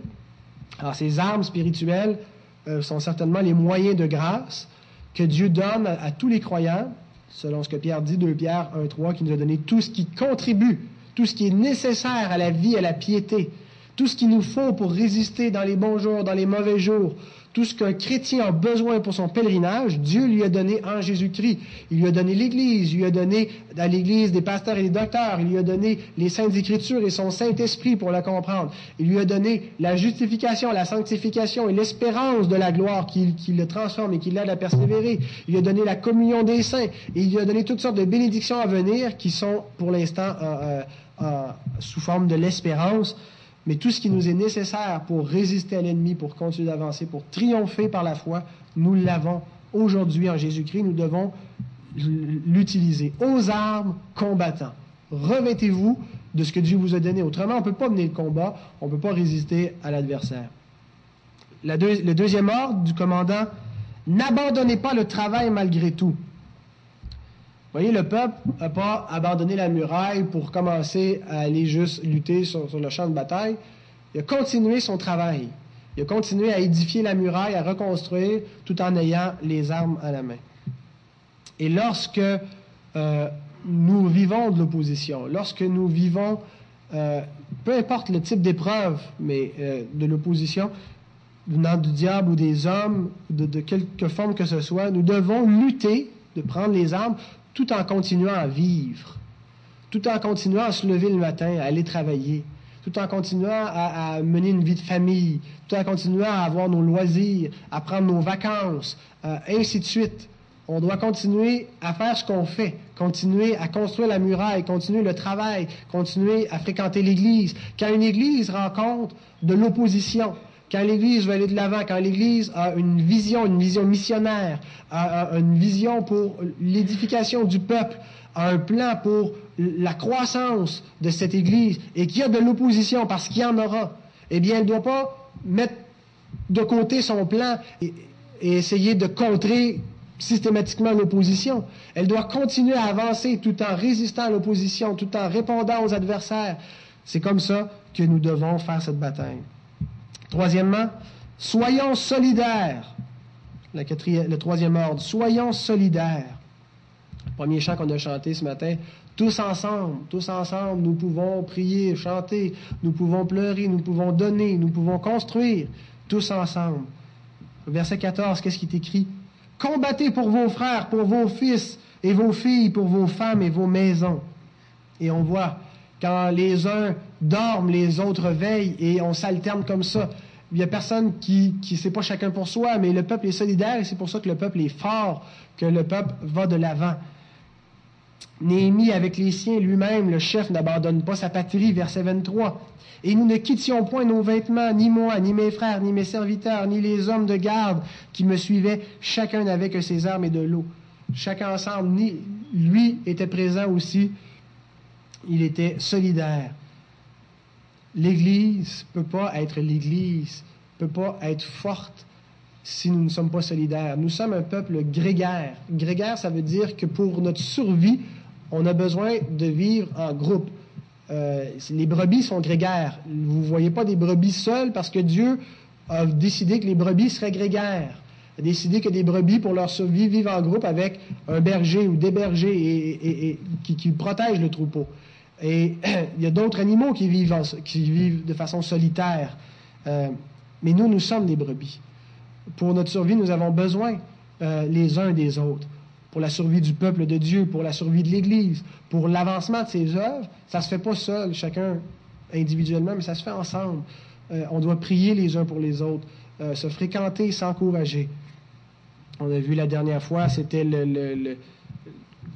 Alors 0.78 0.94
ces 0.94 1.18
armes 1.18 1.42
spirituelles 1.42 2.18
euh, 2.66 2.82
sont 2.82 3.00
certainement 3.00 3.40
les 3.40 3.54
moyens 3.54 3.96
de 3.96 4.06
grâce 4.06 4.68
que 5.14 5.22
Dieu 5.22 5.48
donne 5.48 5.86
à, 5.86 6.10
tous 6.12 6.28
les 6.28 6.40
croyants, 6.40 6.92
selon 7.28 7.62
ce 7.62 7.68
que 7.68 7.76
Pierre 7.76 8.02
dit, 8.02 8.16
2 8.16 8.34
Pierre 8.34 8.70
1, 8.74 8.86
3, 8.86 9.14
qui 9.14 9.24
nous 9.24 9.32
a 9.32 9.36
donné 9.36 9.58
tout 9.58 9.80
ce 9.80 9.90
qui 9.90 10.06
contribue, 10.06 10.78
tout 11.14 11.26
ce 11.26 11.34
qui 11.34 11.48
est 11.48 11.54
nécessaire 11.54 12.30
à 12.30 12.38
la 12.38 12.50
vie, 12.50 12.76
à 12.76 12.80
la 12.80 12.92
piété, 12.92 13.50
tout 13.96 14.06
ce 14.06 14.16
qu'il 14.16 14.30
nous 14.30 14.42
faut 14.42 14.72
pour 14.72 14.92
résister 14.92 15.50
dans 15.50 15.62
les 15.62 15.76
bons 15.76 15.98
jours, 15.98 16.24
dans 16.24 16.32
les 16.32 16.46
mauvais 16.46 16.78
jours, 16.78 17.14
tout 17.52 17.64
ce 17.64 17.74
qu'un 17.74 17.92
chrétien 17.92 18.44
a 18.44 18.52
besoin 18.52 19.00
pour 19.00 19.12
son 19.12 19.28
pèlerinage, 19.28 19.98
Dieu 19.98 20.26
lui 20.26 20.44
a 20.44 20.48
donné 20.48 20.80
en 20.84 21.00
Jésus-Christ. 21.00 21.58
Il 21.90 21.98
lui 21.98 22.06
a 22.06 22.12
donné 22.12 22.34
l'Église, 22.34 22.92
il 22.92 22.98
lui 22.98 23.04
a 23.04 23.10
donné 23.10 23.48
à 23.76 23.88
l'Église 23.88 24.30
des 24.30 24.40
pasteurs 24.40 24.78
et 24.78 24.84
des 24.84 24.90
docteurs, 24.90 25.38
il 25.40 25.48
lui 25.48 25.58
a 25.58 25.62
donné 25.62 25.98
les 26.16 26.28
saintes 26.28 26.54
écritures 26.54 27.04
et 27.04 27.10
son 27.10 27.30
Saint-Esprit 27.30 27.96
pour 27.96 28.12
la 28.12 28.22
comprendre. 28.22 28.72
Il 29.00 29.08
lui 29.08 29.18
a 29.18 29.24
donné 29.24 29.72
la 29.80 29.96
justification, 29.96 30.72
la 30.72 30.84
sanctification 30.84 31.68
et 31.68 31.72
l'espérance 31.72 32.48
de 32.48 32.56
la 32.56 32.70
gloire 32.70 33.06
qui, 33.06 33.34
le 33.48 33.66
transforme 33.66 34.14
et 34.14 34.18
qui 34.20 34.30
l'aide 34.30 34.48
à 34.48 34.56
persévérer. 34.56 35.18
Il 35.48 35.52
lui 35.52 35.58
a 35.58 35.62
donné 35.62 35.82
la 35.84 35.96
communion 35.96 36.44
des 36.44 36.62
saints 36.62 36.86
et 37.14 37.20
il 37.20 37.30
lui 37.30 37.40
a 37.40 37.44
donné 37.44 37.64
toutes 37.64 37.80
sortes 37.80 37.96
de 37.96 38.04
bénédictions 38.04 38.60
à 38.60 38.66
venir 38.66 39.16
qui 39.16 39.30
sont 39.30 39.64
pour 39.76 39.90
l'instant 39.90 40.34
sous 41.80 42.00
forme 42.00 42.28
de 42.28 42.36
l'espérance. 42.36 43.16
Mais 43.66 43.76
tout 43.76 43.90
ce 43.90 44.00
qui 44.00 44.10
nous 44.10 44.28
est 44.28 44.34
nécessaire 44.34 45.02
pour 45.06 45.26
résister 45.26 45.76
à 45.76 45.82
l'ennemi, 45.82 46.14
pour 46.14 46.34
continuer 46.34 46.68
d'avancer, 46.68 47.06
pour 47.06 47.24
triompher 47.30 47.88
par 47.88 48.02
la 48.02 48.14
foi, 48.14 48.44
nous 48.76 48.94
l'avons 48.94 49.42
aujourd'hui 49.72 50.30
en 50.30 50.36
Jésus-Christ. 50.36 50.82
Nous 50.82 50.92
devons 50.92 51.32
l'utiliser. 51.96 53.12
Aux 53.20 53.50
armes 53.50 53.96
combattants. 54.14 54.72
Revêtez-vous 55.10 55.98
de 56.34 56.44
ce 56.44 56.52
que 56.52 56.60
Dieu 56.60 56.78
vous 56.78 56.94
a 56.94 57.00
donné. 57.00 57.22
Autrement, 57.22 57.54
on 57.54 57.58
ne 57.58 57.64
peut 57.64 57.72
pas 57.72 57.88
mener 57.88 58.04
le 58.04 58.14
combat, 58.14 58.56
on 58.80 58.86
ne 58.86 58.92
peut 58.92 58.98
pas 58.98 59.12
résister 59.12 59.74
à 59.82 59.90
l'adversaire. 59.90 60.48
le 61.64 62.12
deuxième 62.12 62.48
ordre 62.48 62.84
du 62.84 62.94
commandant, 62.94 63.46
n'abandonnez 64.06 64.76
pas 64.76 64.94
le 64.94 65.04
travail 65.04 65.50
malgré 65.50 65.92
tout. 65.92 66.14
Vous 67.72 67.78
voyez, 67.78 67.92
le 67.92 68.02
peuple 68.02 68.34
n'a 68.58 68.68
pas 68.68 69.06
abandonné 69.08 69.54
la 69.54 69.68
muraille 69.68 70.24
pour 70.24 70.50
commencer 70.50 71.20
à 71.30 71.38
aller 71.38 71.66
juste 71.66 72.02
lutter 72.02 72.44
sur, 72.44 72.66
le 72.76 72.90
champ 72.90 73.08
de 73.08 73.14
bataille. 73.14 73.54
Il 74.12 74.20
a 74.20 74.24
continué 74.24 74.80
son 74.80 74.98
travail. 74.98 75.46
Il 75.96 76.02
a 76.02 76.06
continué 76.06 76.52
à 76.52 76.58
édifier 76.58 77.02
la 77.02 77.14
muraille, 77.14 77.54
à 77.54 77.62
reconstruire, 77.62 78.40
tout 78.64 78.82
en 78.82 78.96
ayant 78.96 79.34
les 79.44 79.70
armes 79.70 79.98
à 80.02 80.10
la 80.10 80.20
main. 80.24 80.38
Et 81.60 81.68
lorsque 81.68 82.20
euh, 82.96 83.28
nous 83.64 84.08
vivons 84.08 84.50
de 84.50 84.58
l'opposition, 84.58 85.26
lorsque 85.26 85.62
nous 85.62 85.86
vivons, 85.86 86.40
euh, 86.92 87.20
peu 87.64 87.74
importe 87.74 88.08
le 88.08 88.20
type 88.20 88.42
d'épreuve, 88.42 89.00
mais 89.20 89.52
euh, 89.60 89.84
de 89.94 90.06
l'opposition, 90.06 90.72
venant 91.46 91.76
du 91.76 91.92
diable 91.92 92.32
ou 92.32 92.34
des 92.34 92.66
hommes, 92.66 93.10
de, 93.28 93.46
de 93.46 93.60
quelque 93.60 94.08
forme 94.08 94.34
que 94.34 94.44
ce 94.44 94.60
soit, 94.60 94.90
nous 94.90 95.02
devons 95.02 95.46
lutter, 95.46 96.10
de 96.34 96.42
prendre 96.42 96.72
les 96.72 96.94
armes 96.94 97.14
tout 97.54 97.72
en 97.72 97.84
continuant 97.84 98.34
à 98.34 98.46
vivre, 98.46 99.16
tout 99.90 100.06
en 100.08 100.18
continuant 100.18 100.64
à 100.64 100.72
se 100.72 100.86
lever 100.86 101.08
le 101.08 101.16
matin, 101.16 101.58
à 101.58 101.64
aller 101.64 101.84
travailler, 101.84 102.44
tout 102.84 102.98
en 102.98 103.06
continuant 103.06 103.66
à, 103.66 104.20
mener 104.22 104.50
une 104.50 104.64
vie 104.64 104.74
de 104.74 104.80
famille, 104.80 105.40
tout 105.68 105.76
en 105.76 105.84
continuant 105.84 106.30
à 106.30 106.44
avoir 106.44 106.68
nos 106.68 106.80
loisirs, 106.80 107.50
à 107.70 107.80
prendre 107.80 108.12
nos 108.12 108.20
vacances, 108.20 108.96
euh, 109.24 109.36
ainsi 109.48 109.80
de 109.80 109.84
suite. 109.84 110.28
On 110.68 110.80
doit 110.80 110.96
continuer 110.96 111.66
à 111.80 111.92
faire 111.94 112.16
ce 112.16 112.24
qu'on 112.24 112.44
fait, 112.44 112.76
continuer 112.96 113.56
à 113.56 113.66
construire 113.66 114.08
la 114.08 114.20
muraille, 114.20 114.64
continuer 114.64 115.02
le 115.02 115.14
travail, 115.14 115.66
continuer 115.90 116.48
à 116.50 116.60
fréquenter 116.60 117.02
l'Église. 117.02 117.56
Quand 117.76 117.92
une 117.92 118.04
Église 118.04 118.50
rencontre 118.50 119.16
de 119.42 119.54
l'opposition, 119.54 120.34
quand 120.70 120.82
l'Église 120.82 121.26
veut 121.26 121.32
aller 121.32 121.46
de 121.46 121.54
l'avant, 121.54 121.80
quand 121.86 121.98
l'Église 121.98 122.52
a 122.54 122.74
une 122.74 123.00
vision, 123.00 123.46
une 123.46 123.58
vision 123.58 123.84
missionnaire, 123.84 124.60
a, 124.90 125.36
une 125.36 125.58
vision 125.58 126.02
pour 126.02 126.36
l'édification 126.60 127.44
du 127.44 127.58
peuple, 127.58 127.98
a 128.34 128.50
un 128.50 128.58
plan 128.58 128.94
pour 129.02 129.32
la 129.58 129.94
croissance 129.94 130.84
de 131.00 131.10
cette 131.10 131.34
Église, 131.34 131.80
et 131.96 132.06
qu'il 132.06 132.20
y 132.20 132.22
a 132.22 132.28
de 132.28 132.38
l'opposition, 132.38 133.06
parce 133.06 133.28
qu'il 133.28 133.42
y 133.42 133.44
en 133.44 133.58
aura, 133.58 133.96
eh 134.30 134.38
bien, 134.40 134.56
elle 134.56 134.62
ne 134.62 134.68
doit 134.68 134.82
pas 134.82 135.30
mettre 135.44 135.74
de 136.48 136.62
côté 136.62 137.02
son 137.02 137.26
plan 137.26 137.58
et, 137.82 137.92
et 138.40 138.52
essayer 138.52 138.94
de 138.94 139.06
contrer 139.06 139.80
systématiquement 140.18 140.92
l'opposition. 140.92 141.64
Elle 141.94 142.06
doit 142.06 142.24
continuer 142.24 142.74
à 142.74 142.84
avancer 142.84 143.38
tout 143.38 143.60
en 143.62 143.74
résistant 143.74 144.24
à 144.24 144.30
l'opposition, 144.30 144.94
tout 144.94 145.16
en 145.16 145.28
répondant 145.28 145.82
aux 145.84 145.92
adversaires. 145.92 146.56
C'est 147.04 147.20
comme 147.20 147.40
ça 147.40 147.70
que 147.94 148.02
nous 148.04 148.18
devons 148.20 148.58
faire 148.58 148.80
cette 148.80 148.98
bataille. 148.98 149.38
Troisièmement, 150.30 150.86
soyons 151.36 151.94
solidaires. 151.94 152.84
Le, 153.74 154.36
troisième 154.36 154.76
ordre, 154.76 155.00
soyons 155.00 155.52
solidaires. 155.52 156.38
Premier 157.36 157.60
chant 157.60 157.76
qu'on 157.76 157.88
a 157.90 157.98
chanté 157.98 158.34
ce 158.34 158.44
matin, 158.44 158.76
tous 159.16 159.38
ensemble, 159.38 159.98
tous 160.08 160.28
ensemble, 160.28 160.82
nous 160.82 160.94
pouvons 160.94 161.42
prier, 161.42 161.94
chanter, 161.94 162.54
nous 162.82 162.92
pouvons 162.92 163.26
pleurer, 163.26 163.68
nous 163.68 163.78
pouvons 163.78 164.12
donner, 164.12 164.56
nous 164.56 164.68
pouvons 164.68 164.98
construire, 164.98 165.68
tous 166.08 166.30
ensemble. 166.30 166.80
Verset 167.66 167.98
14, 167.98 168.40
qu'est-ce 168.40 168.58
qui 168.58 168.66
est 168.66 168.74
écrit? 168.74 169.06
Combattez 169.58 170.10
pour 170.10 170.30
vos 170.30 170.48
frères, 170.48 170.88
pour 170.88 171.04
vos 171.04 171.28
fils 171.28 171.78
et 172.02 172.12
vos 172.12 172.32
filles, 172.32 172.70
pour 172.70 172.86
vos 172.86 173.06
femmes 173.06 173.42
et 173.42 173.50
vos 173.50 173.66
maisons. 173.66 174.20
Et 175.00 175.10
on 175.10 175.22
voit 175.22 175.58
quand 176.00 176.30
les 176.30 176.66
uns 176.66 176.94
dorment, 177.20 177.70
les 177.70 178.00
autres 178.00 178.30
veillent 178.30 178.76
et 178.78 179.00
on 179.00 179.12
s'alterne 179.12 179.64
comme 179.64 179.82
ça. 179.82 180.10
Il 180.52 180.58
n'y 180.58 180.64
a 180.64 180.66
personne 180.66 181.18
qui, 181.20 181.54
qui 181.62 181.76
c'est 181.76 181.90
pas 181.90 182.02
chacun 182.02 182.30
pour 182.30 182.48
soi, 182.48 182.78
mais 182.78 182.92
le 182.92 183.02
peuple 183.02 183.28
est 183.28 183.32
solidaire 183.32 183.78
et 183.78 183.84
c'est 183.84 183.96
pour 183.96 184.08
ça 184.08 184.18
que 184.18 184.28
le 184.28 184.34
peuple 184.34 184.60
est 184.60 184.68
fort, 184.68 185.24
que 185.56 185.66
le 185.66 185.84
peuple 185.84 186.14
va 186.22 186.46
de 186.46 186.56
l'avant. 186.56 186.94
Néhémie 188.40 188.90
avec 188.90 189.18
les 189.18 189.32
siens 189.32 189.60
lui-même, 189.60 190.10
le 190.10 190.18
chef 190.18 190.50
n'abandonne 190.50 191.02
pas 191.02 191.14
sa 191.14 191.28
patrie, 191.28 191.72
verset 191.72 192.02
23. 192.02 192.60
Et 193.04 193.14
nous 193.14 193.26
ne 193.26 193.36
quittions 193.36 193.84
point 193.84 194.04
nos 194.04 194.22
vêtements, 194.22 194.72
ni 194.72 194.90
moi, 194.90 195.20
ni 195.20 195.34
mes 195.34 195.50
frères, 195.50 195.80
ni 195.80 195.92
mes 195.92 196.04
serviteurs, 196.04 196.66
ni 196.66 196.80
les 196.80 197.08
hommes 197.08 197.26
de 197.26 197.36
garde 197.36 197.82
qui 198.12 198.24
me 198.24 198.36
suivaient, 198.36 198.80
chacun 199.00 199.46
avec 199.46 199.80
ses 199.82 200.06
armes 200.06 200.24
et 200.24 200.30
de 200.30 200.40
l'eau. 200.40 200.64
Chacun 201.14 201.52
ensemble, 201.52 201.98
lui 202.52 202.98
était 203.06 203.26
présent 203.26 203.70
aussi 203.70 204.10
il 205.28 205.42
était 205.42 205.76
solidaire. 205.78 206.52
L'Église 207.94 208.86
ne 208.94 209.02
peut 209.02 209.08
pas 209.08 209.32
être 209.34 209.60
l'Église, 209.60 210.44
ne 210.80 210.86
peut 210.86 210.92
pas 210.92 211.18
être 211.22 211.42
forte 211.42 212.06
si 212.62 212.90
nous 212.90 213.04
ne 213.04 213.08
sommes 213.08 213.30
pas 213.30 213.42
solidaires. 213.42 213.96
Nous 213.96 214.08
sommes 214.08 214.32
un 214.32 214.42
peuple 214.42 214.84
grégaire. 214.84 215.54
Grégaire, 215.70 216.18
ça 216.18 216.30
veut 216.30 216.42
dire 216.42 216.76
que 216.76 216.86
pour 216.86 217.20
notre 217.20 217.40
survie, 217.40 218.00
on 218.50 218.66
a 218.66 218.72
besoin 218.72 219.14
de 219.30 219.46
vivre 219.46 219.88
en 219.96 220.12
groupe. 220.12 220.50
Euh, 221.10 221.44
les 221.70 221.86
brebis 221.86 222.22
sont 222.22 222.40
grégaires. 222.40 222.98
Vous 223.06 223.40
ne 223.40 223.46
voyez 223.46 223.70
pas 223.70 223.84
des 223.84 223.96
brebis 223.96 224.32
seules 224.32 224.72
parce 224.72 224.90
que 224.90 225.00
Dieu 225.00 225.38
a 225.88 226.06
décidé 226.06 226.60
que 226.60 226.66
les 226.66 226.74
brebis 226.74 227.10
seraient 227.10 227.32
grégaires. 227.32 228.00
A 228.38 228.42
décidé 228.42 228.80
que 228.80 228.88
des 228.88 229.02
brebis, 229.02 229.40
pour 229.40 229.52
leur 229.52 229.68
survie, 229.68 230.08
vivent 230.08 230.28
en 230.28 230.40
groupe 230.40 230.64
avec 230.64 231.00
un 231.26 231.40
berger 231.40 231.88
ou 231.88 231.96
des 231.96 232.12
bergers 232.12 232.52
et, 232.52 233.38
qui, 233.64 233.74
qui 233.74 233.90
protègent 233.90 234.40
le 234.40 234.48
troupeau. 234.48 234.86
Et 235.42 235.76
il 236.16 236.22
y 236.22 236.26
a 236.26 236.30
d'autres 236.30 236.60
animaux 236.60 236.92
qui 236.92 237.08
vivent, 237.08 237.34
qui 237.64 237.82
vivent 237.82 238.24
de 238.24 238.34
façon 238.34 238.62
solitaire. 238.62 239.36
Euh, 239.86 240.08
mais 240.62 240.72
nous, 240.72 240.88
nous 240.88 241.00
sommes 241.00 241.26
des 241.26 241.36
brebis. 241.36 241.80
Pour 242.56 242.74
notre 242.74 242.90
survie, 242.90 243.16
nous 243.16 243.30
avons 243.30 243.50
besoin 243.50 243.98
euh, 244.42 244.66
les 244.66 244.98
uns 244.98 245.12
des 245.12 245.38
autres. 245.38 245.66
Pour 246.10 246.20
la 246.20 246.28
survie 246.28 246.60
du 246.60 246.72
peuple 246.72 247.06
de 247.06 247.18
Dieu, 247.18 247.46
pour 247.46 247.62
la 247.62 247.72
survie 247.72 248.02
de 248.02 248.08
l'Église, 248.08 248.64
pour 248.88 249.06
l'avancement 249.08 249.62
de 249.62 249.68
ses 249.68 249.96
œuvres, 249.96 250.28
ça 250.48 250.58
ne 250.58 250.62
se 250.64 250.68
fait 250.68 250.78
pas 250.78 250.96
seul, 250.96 251.32
chacun 251.34 251.78
individuellement, 252.34 252.94
mais 252.96 253.02
ça 253.02 253.14
se 253.14 253.22
fait 253.22 253.30
ensemble. 253.30 253.82
Euh, 254.32 254.44
on 254.50 254.58
doit 254.58 254.78
prier 254.78 255.14
les 255.14 255.36
uns 255.36 255.44
pour 255.44 255.60
les 255.60 255.82
autres, 255.82 256.06
se 256.54 256.70
fréquenter, 256.70 257.32
s'encourager. 257.32 258.08
On 259.20 259.30
a 259.30 259.38
vu 259.38 259.54
la 259.54 259.66
dernière 259.66 260.02
fois, 260.02 260.30
c'était 260.30 260.64
le 260.64 261.36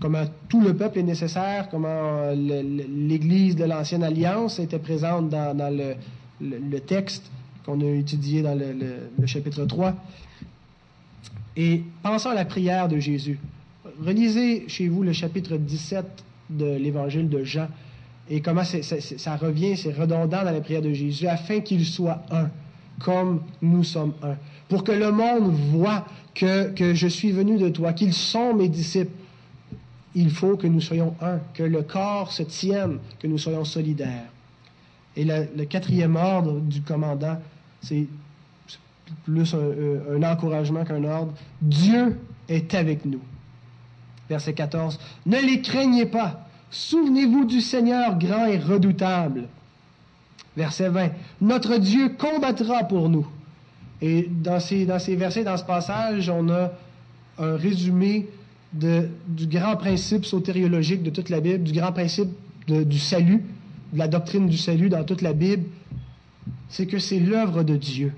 comment 0.00 0.24
tout 0.48 0.60
le 0.60 0.74
peuple 0.74 0.98
est 0.98 1.04
nécessaire, 1.04 1.68
comment 1.70 2.30
l'Église 2.32 3.56
de 3.56 3.64
l'Ancienne 3.64 4.02
Alliance 4.02 4.58
était 4.58 4.78
présente 4.78 5.28
dans, 5.28 5.74
le, 6.40 6.80
texte 6.80 7.30
qu'on 7.64 7.80
a 7.80 7.90
étudié 7.90 8.42
dans 8.42 8.58
le, 8.58 9.26
chapitre 9.26 9.64
3. 9.64 9.94
Et 11.56 11.82
pensons 12.02 12.30
à 12.30 12.34
la 12.34 12.44
prière 12.44 12.88
de 12.88 12.98
Jésus. 12.98 13.38
relisez 14.04 14.64
chez 14.68 14.88
vous 14.88 15.02
le 15.02 15.12
chapitre 15.12 15.56
17 15.56 16.04
de 16.50 16.76
l'évangile 16.76 17.28
de 17.28 17.44
Jean 17.44 17.68
et 18.30 18.40
comment 18.40 18.64
ça 18.64 19.36
revient, 19.36 19.76
c'est 19.76 19.92
redondant 19.92 20.44
dans 20.44 20.50
la 20.50 20.60
prière 20.60 20.82
de 20.82 20.92
Jésus, 20.92 21.26
afin 21.26 21.60
qu'il 21.60 21.84
soit 21.84 22.22
un, 22.30 22.48
comme 22.98 23.42
nous 23.60 23.84
sommes 23.84 24.14
un. 24.22 24.36
Pour 24.68 24.82
que 24.82 24.92
le 24.92 25.12
monde 25.12 25.52
voit 25.52 26.06
que 26.34 26.94
je 26.94 27.06
suis 27.06 27.32
venu 27.32 27.58
de 27.58 27.68
toi, 27.68 27.92
qu'ils 27.92 28.14
sont 28.14 28.54
mes 28.54 28.68
disciples. 28.68 29.12
Il 30.14 30.30
faut 30.30 30.56
que 30.56 30.66
nous 30.66 30.80
soyons 30.80 31.14
un, 31.20 31.38
que 31.54 31.62
le 31.62 31.82
corps 31.82 32.32
se 32.32 32.42
tienne, 32.42 32.98
que 33.18 33.26
nous 33.26 33.38
soyons 33.38 33.64
solidaires. 33.64 34.28
Et 35.16 35.24
le, 35.24 35.64
quatrième 35.64 36.16
ordre 36.16 36.60
du 36.60 36.82
commandant, 36.82 37.38
c'est 37.82 38.06
plus 39.24 39.54
un, 39.54 40.22
encouragement 40.22 40.84
qu'un 40.84 41.04
ordre. 41.04 41.32
Dieu 41.60 42.18
est 42.48 42.74
avec 42.74 43.04
nous. 43.04 43.20
Verset 44.28 44.54
14. 44.54 44.98
Ne 45.26 45.38
les 45.38 45.60
craignez 45.60 46.06
pas 46.06 46.40
Souvenez-vous 46.70 47.44
du 47.44 47.60
Seigneur 47.60 48.18
grand 48.18 48.46
et 48.46 48.58
redoutable. 48.58 49.44
Verset 50.56 50.88
20. 50.88 51.10
Notre 51.40 51.76
Dieu 51.76 52.08
combattra 52.18 52.82
pour 52.82 53.08
nous. 53.08 53.28
Et 54.02 54.28
dans 54.28 54.58
dans 54.58 54.98
ces 54.98 55.14
versets, 55.14 55.44
dans 55.44 55.56
ce 55.56 55.64
passage, 55.64 56.28
on 56.28 56.48
a 56.48 56.72
un 57.38 57.56
résumé 57.56 58.28
du 58.74 59.46
grand 59.46 59.76
principe 59.76 60.24
sotériologique 60.24 61.02
de 61.02 61.10
toute 61.10 61.28
la 61.30 61.40
Bible, 61.40 61.64
du 61.64 61.72
grand 61.72 61.92
principe 61.92 62.28
du 62.66 62.98
salut, 62.98 63.42
de 63.92 63.98
la 63.98 64.08
doctrine 64.08 64.48
du 64.48 64.56
salut 64.56 64.88
dans 64.88 65.04
toute 65.04 65.22
la 65.22 65.32
Bible. 65.32 65.64
C'est 66.68 66.86
que 66.86 66.98
c'est 66.98 67.20
l'œuvre 67.20 67.62
de 67.62 67.76
Dieu. 67.76 68.12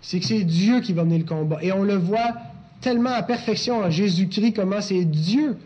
C'est 0.00 0.20
que 0.20 0.26
c'est 0.26 0.44
Dieu 0.44 0.80
qui 0.80 0.92
va 0.92 1.04
mener 1.04 1.18
le 1.18 1.24
combat. 1.24 1.58
Et 1.62 1.72
on 1.72 1.82
le 1.82 1.96
voit 1.96 2.32
tellement 2.80 3.10
à 3.10 3.22
perfection 3.22 3.80
en 3.80 3.90
Jésus-Christ, 3.90 4.54
comment 4.54 4.80
c'est 4.80 5.04
Dieu 5.04 5.56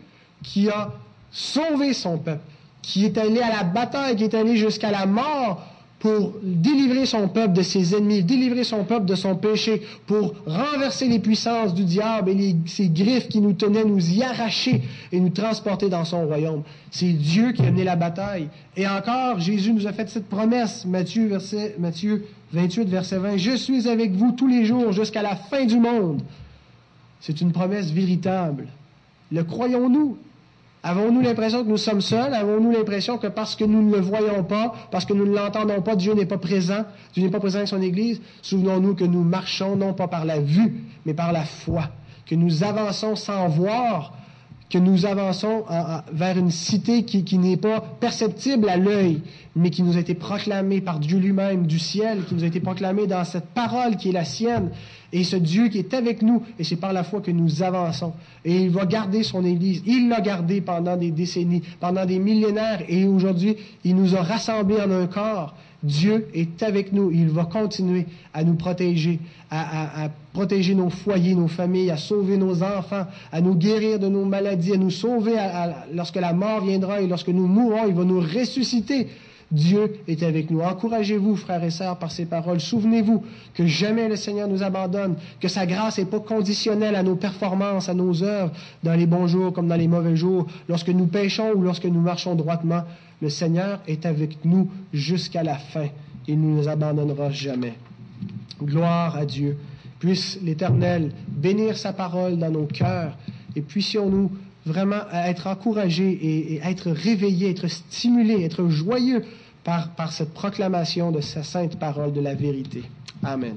qui 0.43 0.69
a 0.69 0.91
sauver 1.31 1.93
son 1.93 2.17
peuple, 2.17 2.41
qui 2.81 3.05
est 3.05 3.17
allé 3.17 3.39
à 3.41 3.49
la 3.49 3.63
bataille, 3.63 4.15
qui 4.15 4.23
est 4.23 4.33
allé 4.33 4.57
jusqu'à 4.57 4.91
la 4.91 5.05
mort 5.05 5.65
pour 5.99 6.33
délivrer 6.43 7.05
son 7.05 7.27
peuple 7.29 7.53
de 7.53 7.61
ses 7.61 7.95
ennemis, 7.95 8.21
délivrer 8.21 8.63
son 8.63 8.83
peuple 8.83 9.05
de 9.05 9.15
son 9.15 9.35
péché, 9.35 9.81
pour 10.05 10.35
renverser 10.45 11.07
les 11.07 11.19
puissances 11.19 11.73
du 11.73 11.83
diable 11.83 12.31
et 12.31 12.55
ses 12.65 12.89
griffes 12.89 13.27
qui 13.27 13.39
nous 13.39 13.53
tenaient, 13.53 13.85
nous 13.85 14.11
y 14.11 14.21
arracher 14.21 14.81
et 15.11 15.19
nous 15.19 15.29
transporter 15.29 15.89
dans 15.89 16.05
son 16.05 16.25
royaume. 16.25 16.63
C'est 16.91 17.13
Dieu 17.13 17.53
qui 17.53 17.61
a 17.63 17.71
mené 17.71 17.83
la 17.83 17.95
bataille. 17.95 18.49
Et 18.75 18.87
encore, 18.87 19.39
Jésus 19.39 19.73
nous 19.73 19.87
a 19.87 19.93
fait 19.93 20.09
cette 20.09 20.27
promesse, 20.27 20.85
Matthieu, 20.85 21.27
verset, 21.27 21.75
Matthieu 21.79 22.25
28, 22.53 22.87
verset 22.87 23.17
20, 23.17 23.37
Je 23.37 23.55
suis 23.55 23.87
avec 23.87 24.11
vous 24.11 24.31
tous 24.31 24.47
les 24.47 24.65
jours 24.65 24.91
jusqu'à 24.91 25.21
la 25.21 25.35
fin 25.35 25.65
du 25.65 25.77
monde. 25.77 26.21
C'est 27.19 27.41
une 27.41 27.51
promesse 27.51 27.91
véritable. 27.91 28.67
Le 29.31 29.43
croyons-nous? 29.43 30.17
Avons-nous 30.87 31.21
l'impression 31.21 31.63
que 31.63 31.69
nous 31.69 31.77
sommes 31.77 31.99
seuls? 31.99 32.31
Avons-nous 32.35 32.71
l'impression 32.71 33.17
que 33.17 33.25
parce 33.25 33.55
que 33.55 33.63
nous 33.63 33.81
ne 33.81 33.95
le 33.95 34.01
voyons 34.01 34.43
pas, 34.43 34.71
parce 34.91 35.03
que 35.03 35.13
nous 35.13 35.25
ne 35.25 35.33
l'entendons 35.33 35.81
pas, 35.81 35.95
Dieu 35.95 36.13
n'est 36.13 36.27
pas 36.27 36.37
présent? 36.37 36.85
Dieu 37.11 37.23
n'est 37.23 37.31
pas 37.31 37.39
présent 37.39 37.57
avec 37.57 37.69
son 37.69 37.81
Église? 37.81 38.21
Souvenons-nous 38.43 38.93
que 38.93 39.03
nous 39.03 39.23
marchons 39.23 39.75
non 39.75 39.95
pas 39.95 40.07
par 40.07 40.25
la 40.25 40.39
vue, 40.39 40.83
mais 41.03 41.15
par 41.15 41.33
la 41.33 41.43
foi. 41.43 41.89
Que 42.27 42.35
nous 42.35 42.63
avançons 42.63 43.15
sans 43.15 43.47
voir, 43.47 44.13
que 44.69 44.77
nous 44.77 45.05
avançons 45.05 45.63
vers 46.11 46.37
une 46.37 46.51
cité 46.51 47.03
qui, 47.03 47.37
n'est 47.37 47.57
pas 47.57 47.79
perceptible 47.79 48.67
à 48.67 48.77
l'œil, 48.77 49.21
mais 49.55 49.69
qui 49.69 49.83
nous 49.83 49.95
a 49.95 49.99
été 49.99 50.15
proclamée 50.15 50.81
par 50.81 50.99
Dieu 50.99 51.19
lui-même 51.19 51.67
du 51.67 51.79
ciel, 51.79 52.25
qui 52.25 52.33
nous 52.33 52.43
a 52.43 52.47
été 52.47 52.59
proclamée 52.59 53.05
dans 53.05 53.23
cette 53.23 53.45
parole 53.45 53.95
qui 53.95 54.09
est 54.09 54.13
la 54.13 54.25
sienne, 54.25 54.71
et 55.13 55.23
ce 55.23 55.35
Dieu 55.35 55.69
qui 55.69 55.77
est 55.77 55.93
avec 55.93 56.21
nous, 56.21 56.43
et 56.57 56.63
c'est 56.63 56.75
par 56.75 56.93
la 56.93 57.03
foi 57.03 57.21
que 57.21 57.31
nous 57.31 57.61
avançons. 57.61 58.13
Et 58.43 58.63
il 58.63 58.69
va 58.71 58.85
garder 58.85 59.23
son 59.23 59.45
Église. 59.45 59.83
Il 59.85 60.09
l'a 60.09 60.19
gardé 60.19 60.61
pendant 60.61 60.97
des 60.97 61.11
décennies, 61.11 61.61
pendant 61.79 62.05
des 62.05 62.19
millénaires, 62.19 62.81
et 62.89 63.05
aujourd'hui, 63.05 63.55
il 63.83 63.95
nous 63.95 64.15
a 64.15 64.23
rassemblés 64.23 64.81
en 64.81 64.91
un 64.91 65.07
corps. 65.07 65.55
Dieu 65.85 66.27
est 66.33 66.61
avec 66.63 66.91
nous. 66.91 67.11
Il 67.11 67.29
va 67.29 67.45
continuer 67.45 68.05
à 68.33 68.43
nous 68.43 68.55
protéger, 68.55 69.19
à, 69.51 70.09
protéger 70.33 70.75
nos 70.75 70.89
foyers, 70.89 71.35
nos 71.35 71.47
familles, 71.47 71.91
à 71.91 71.97
sauver 71.97 72.37
nos 72.37 72.63
enfants, 72.63 73.05
à 73.31 73.41
nous 73.41 73.55
guérir 73.55 73.99
de 73.99 74.07
nos 74.07 74.25
maladies, 74.25 74.73
à 74.73 74.77
nous 74.77 74.89
sauver 74.89 75.35
lorsque 75.93 76.17
la 76.17 76.33
mort 76.33 76.65
viendra 76.65 77.01
et 77.01 77.07
lorsque 77.07 77.29
nous 77.29 77.47
mourrons, 77.47 77.87
il 77.87 77.93
va 77.93 78.03
nous 78.03 78.19
ressusciter. 78.19 79.07
Dieu 79.51 79.99
est 80.07 80.23
avec 80.23 80.49
nous. 80.49 80.61
Encouragez-vous, 80.61 81.35
frères 81.35 81.63
et 81.63 81.69
sœurs, 81.69 81.97
par 81.97 82.11
ces 82.11 82.25
paroles. 82.25 82.59
Souvenez-vous 82.59 83.23
que 83.53 83.65
jamais 83.65 84.09
le 84.09 84.15
Seigneur 84.15 84.47
nous 84.47 84.63
abandonne, 84.63 85.15
que 85.39 85.47
sa 85.47 85.65
grâce 85.65 85.99
n'est 85.99 86.05
pas 86.05 86.19
conditionnelle 86.19 86.95
à 86.95 87.03
nos 87.03 87.15
performances, 87.15 87.87
à 87.87 87.93
nos 87.93 88.23
œuvres, 88.23 88.51
dans 88.83 88.95
les 88.95 89.05
bons 89.05 89.27
jours 89.27 89.53
comme 89.53 89.67
dans 89.67 89.75
les 89.75 89.87
mauvais 89.87 90.15
jours, 90.15 90.47
lorsque 90.67 90.89
nous 90.89 91.05
péchons 91.05 91.51
ou 91.55 91.61
lorsque 91.61 91.85
nous 91.85 92.01
marchons 92.01 92.33
droitement. 92.33 92.83
Le 93.21 93.29
Seigneur 93.29 93.81
est 93.87 94.05
avec 94.05 94.43
nous 94.45 94.69
jusqu'à 94.93 95.43
la 95.43 95.57
fin. 95.57 95.87
Il 96.27 96.39
ne 96.39 96.57
nous 96.57 96.67
abandonnera 96.67 97.31
jamais. 97.31 97.75
Gloire 98.61 99.15
à 99.15 99.25
Dieu. 99.25 99.57
Puisse 99.99 100.39
l'Éternel 100.43 101.11
bénir 101.27 101.77
sa 101.77 101.93
parole 101.93 102.37
dans 102.37 102.51
nos 102.51 102.65
cœurs 102.65 103.17
et 103.55 103.61
puissions-nous 103.61 104.31
vraiment 104.65 105.01
être 105.13 105.47
encouragés 105.47 106.11
et, 106.11 106.59
être 106.63 106.91
réveillés, 106.91 107.51
être 107.51 107.67
stimulés, 107.67 108.43
être 108.43 108.67
joyeux 108.67 109.23
par, 109.63 109.91
par 109.91 110.11
cette 110.11 110.33
proclamation 110.33 111.11
de 111.11 111.21
sa 111.21 111.43
sainte 111.43 111.79
parole 111.79 112.13
de 112.13 112.21
la 112.21 112.33
vérité. 112.33 112.83
Amen. 113.23 113.55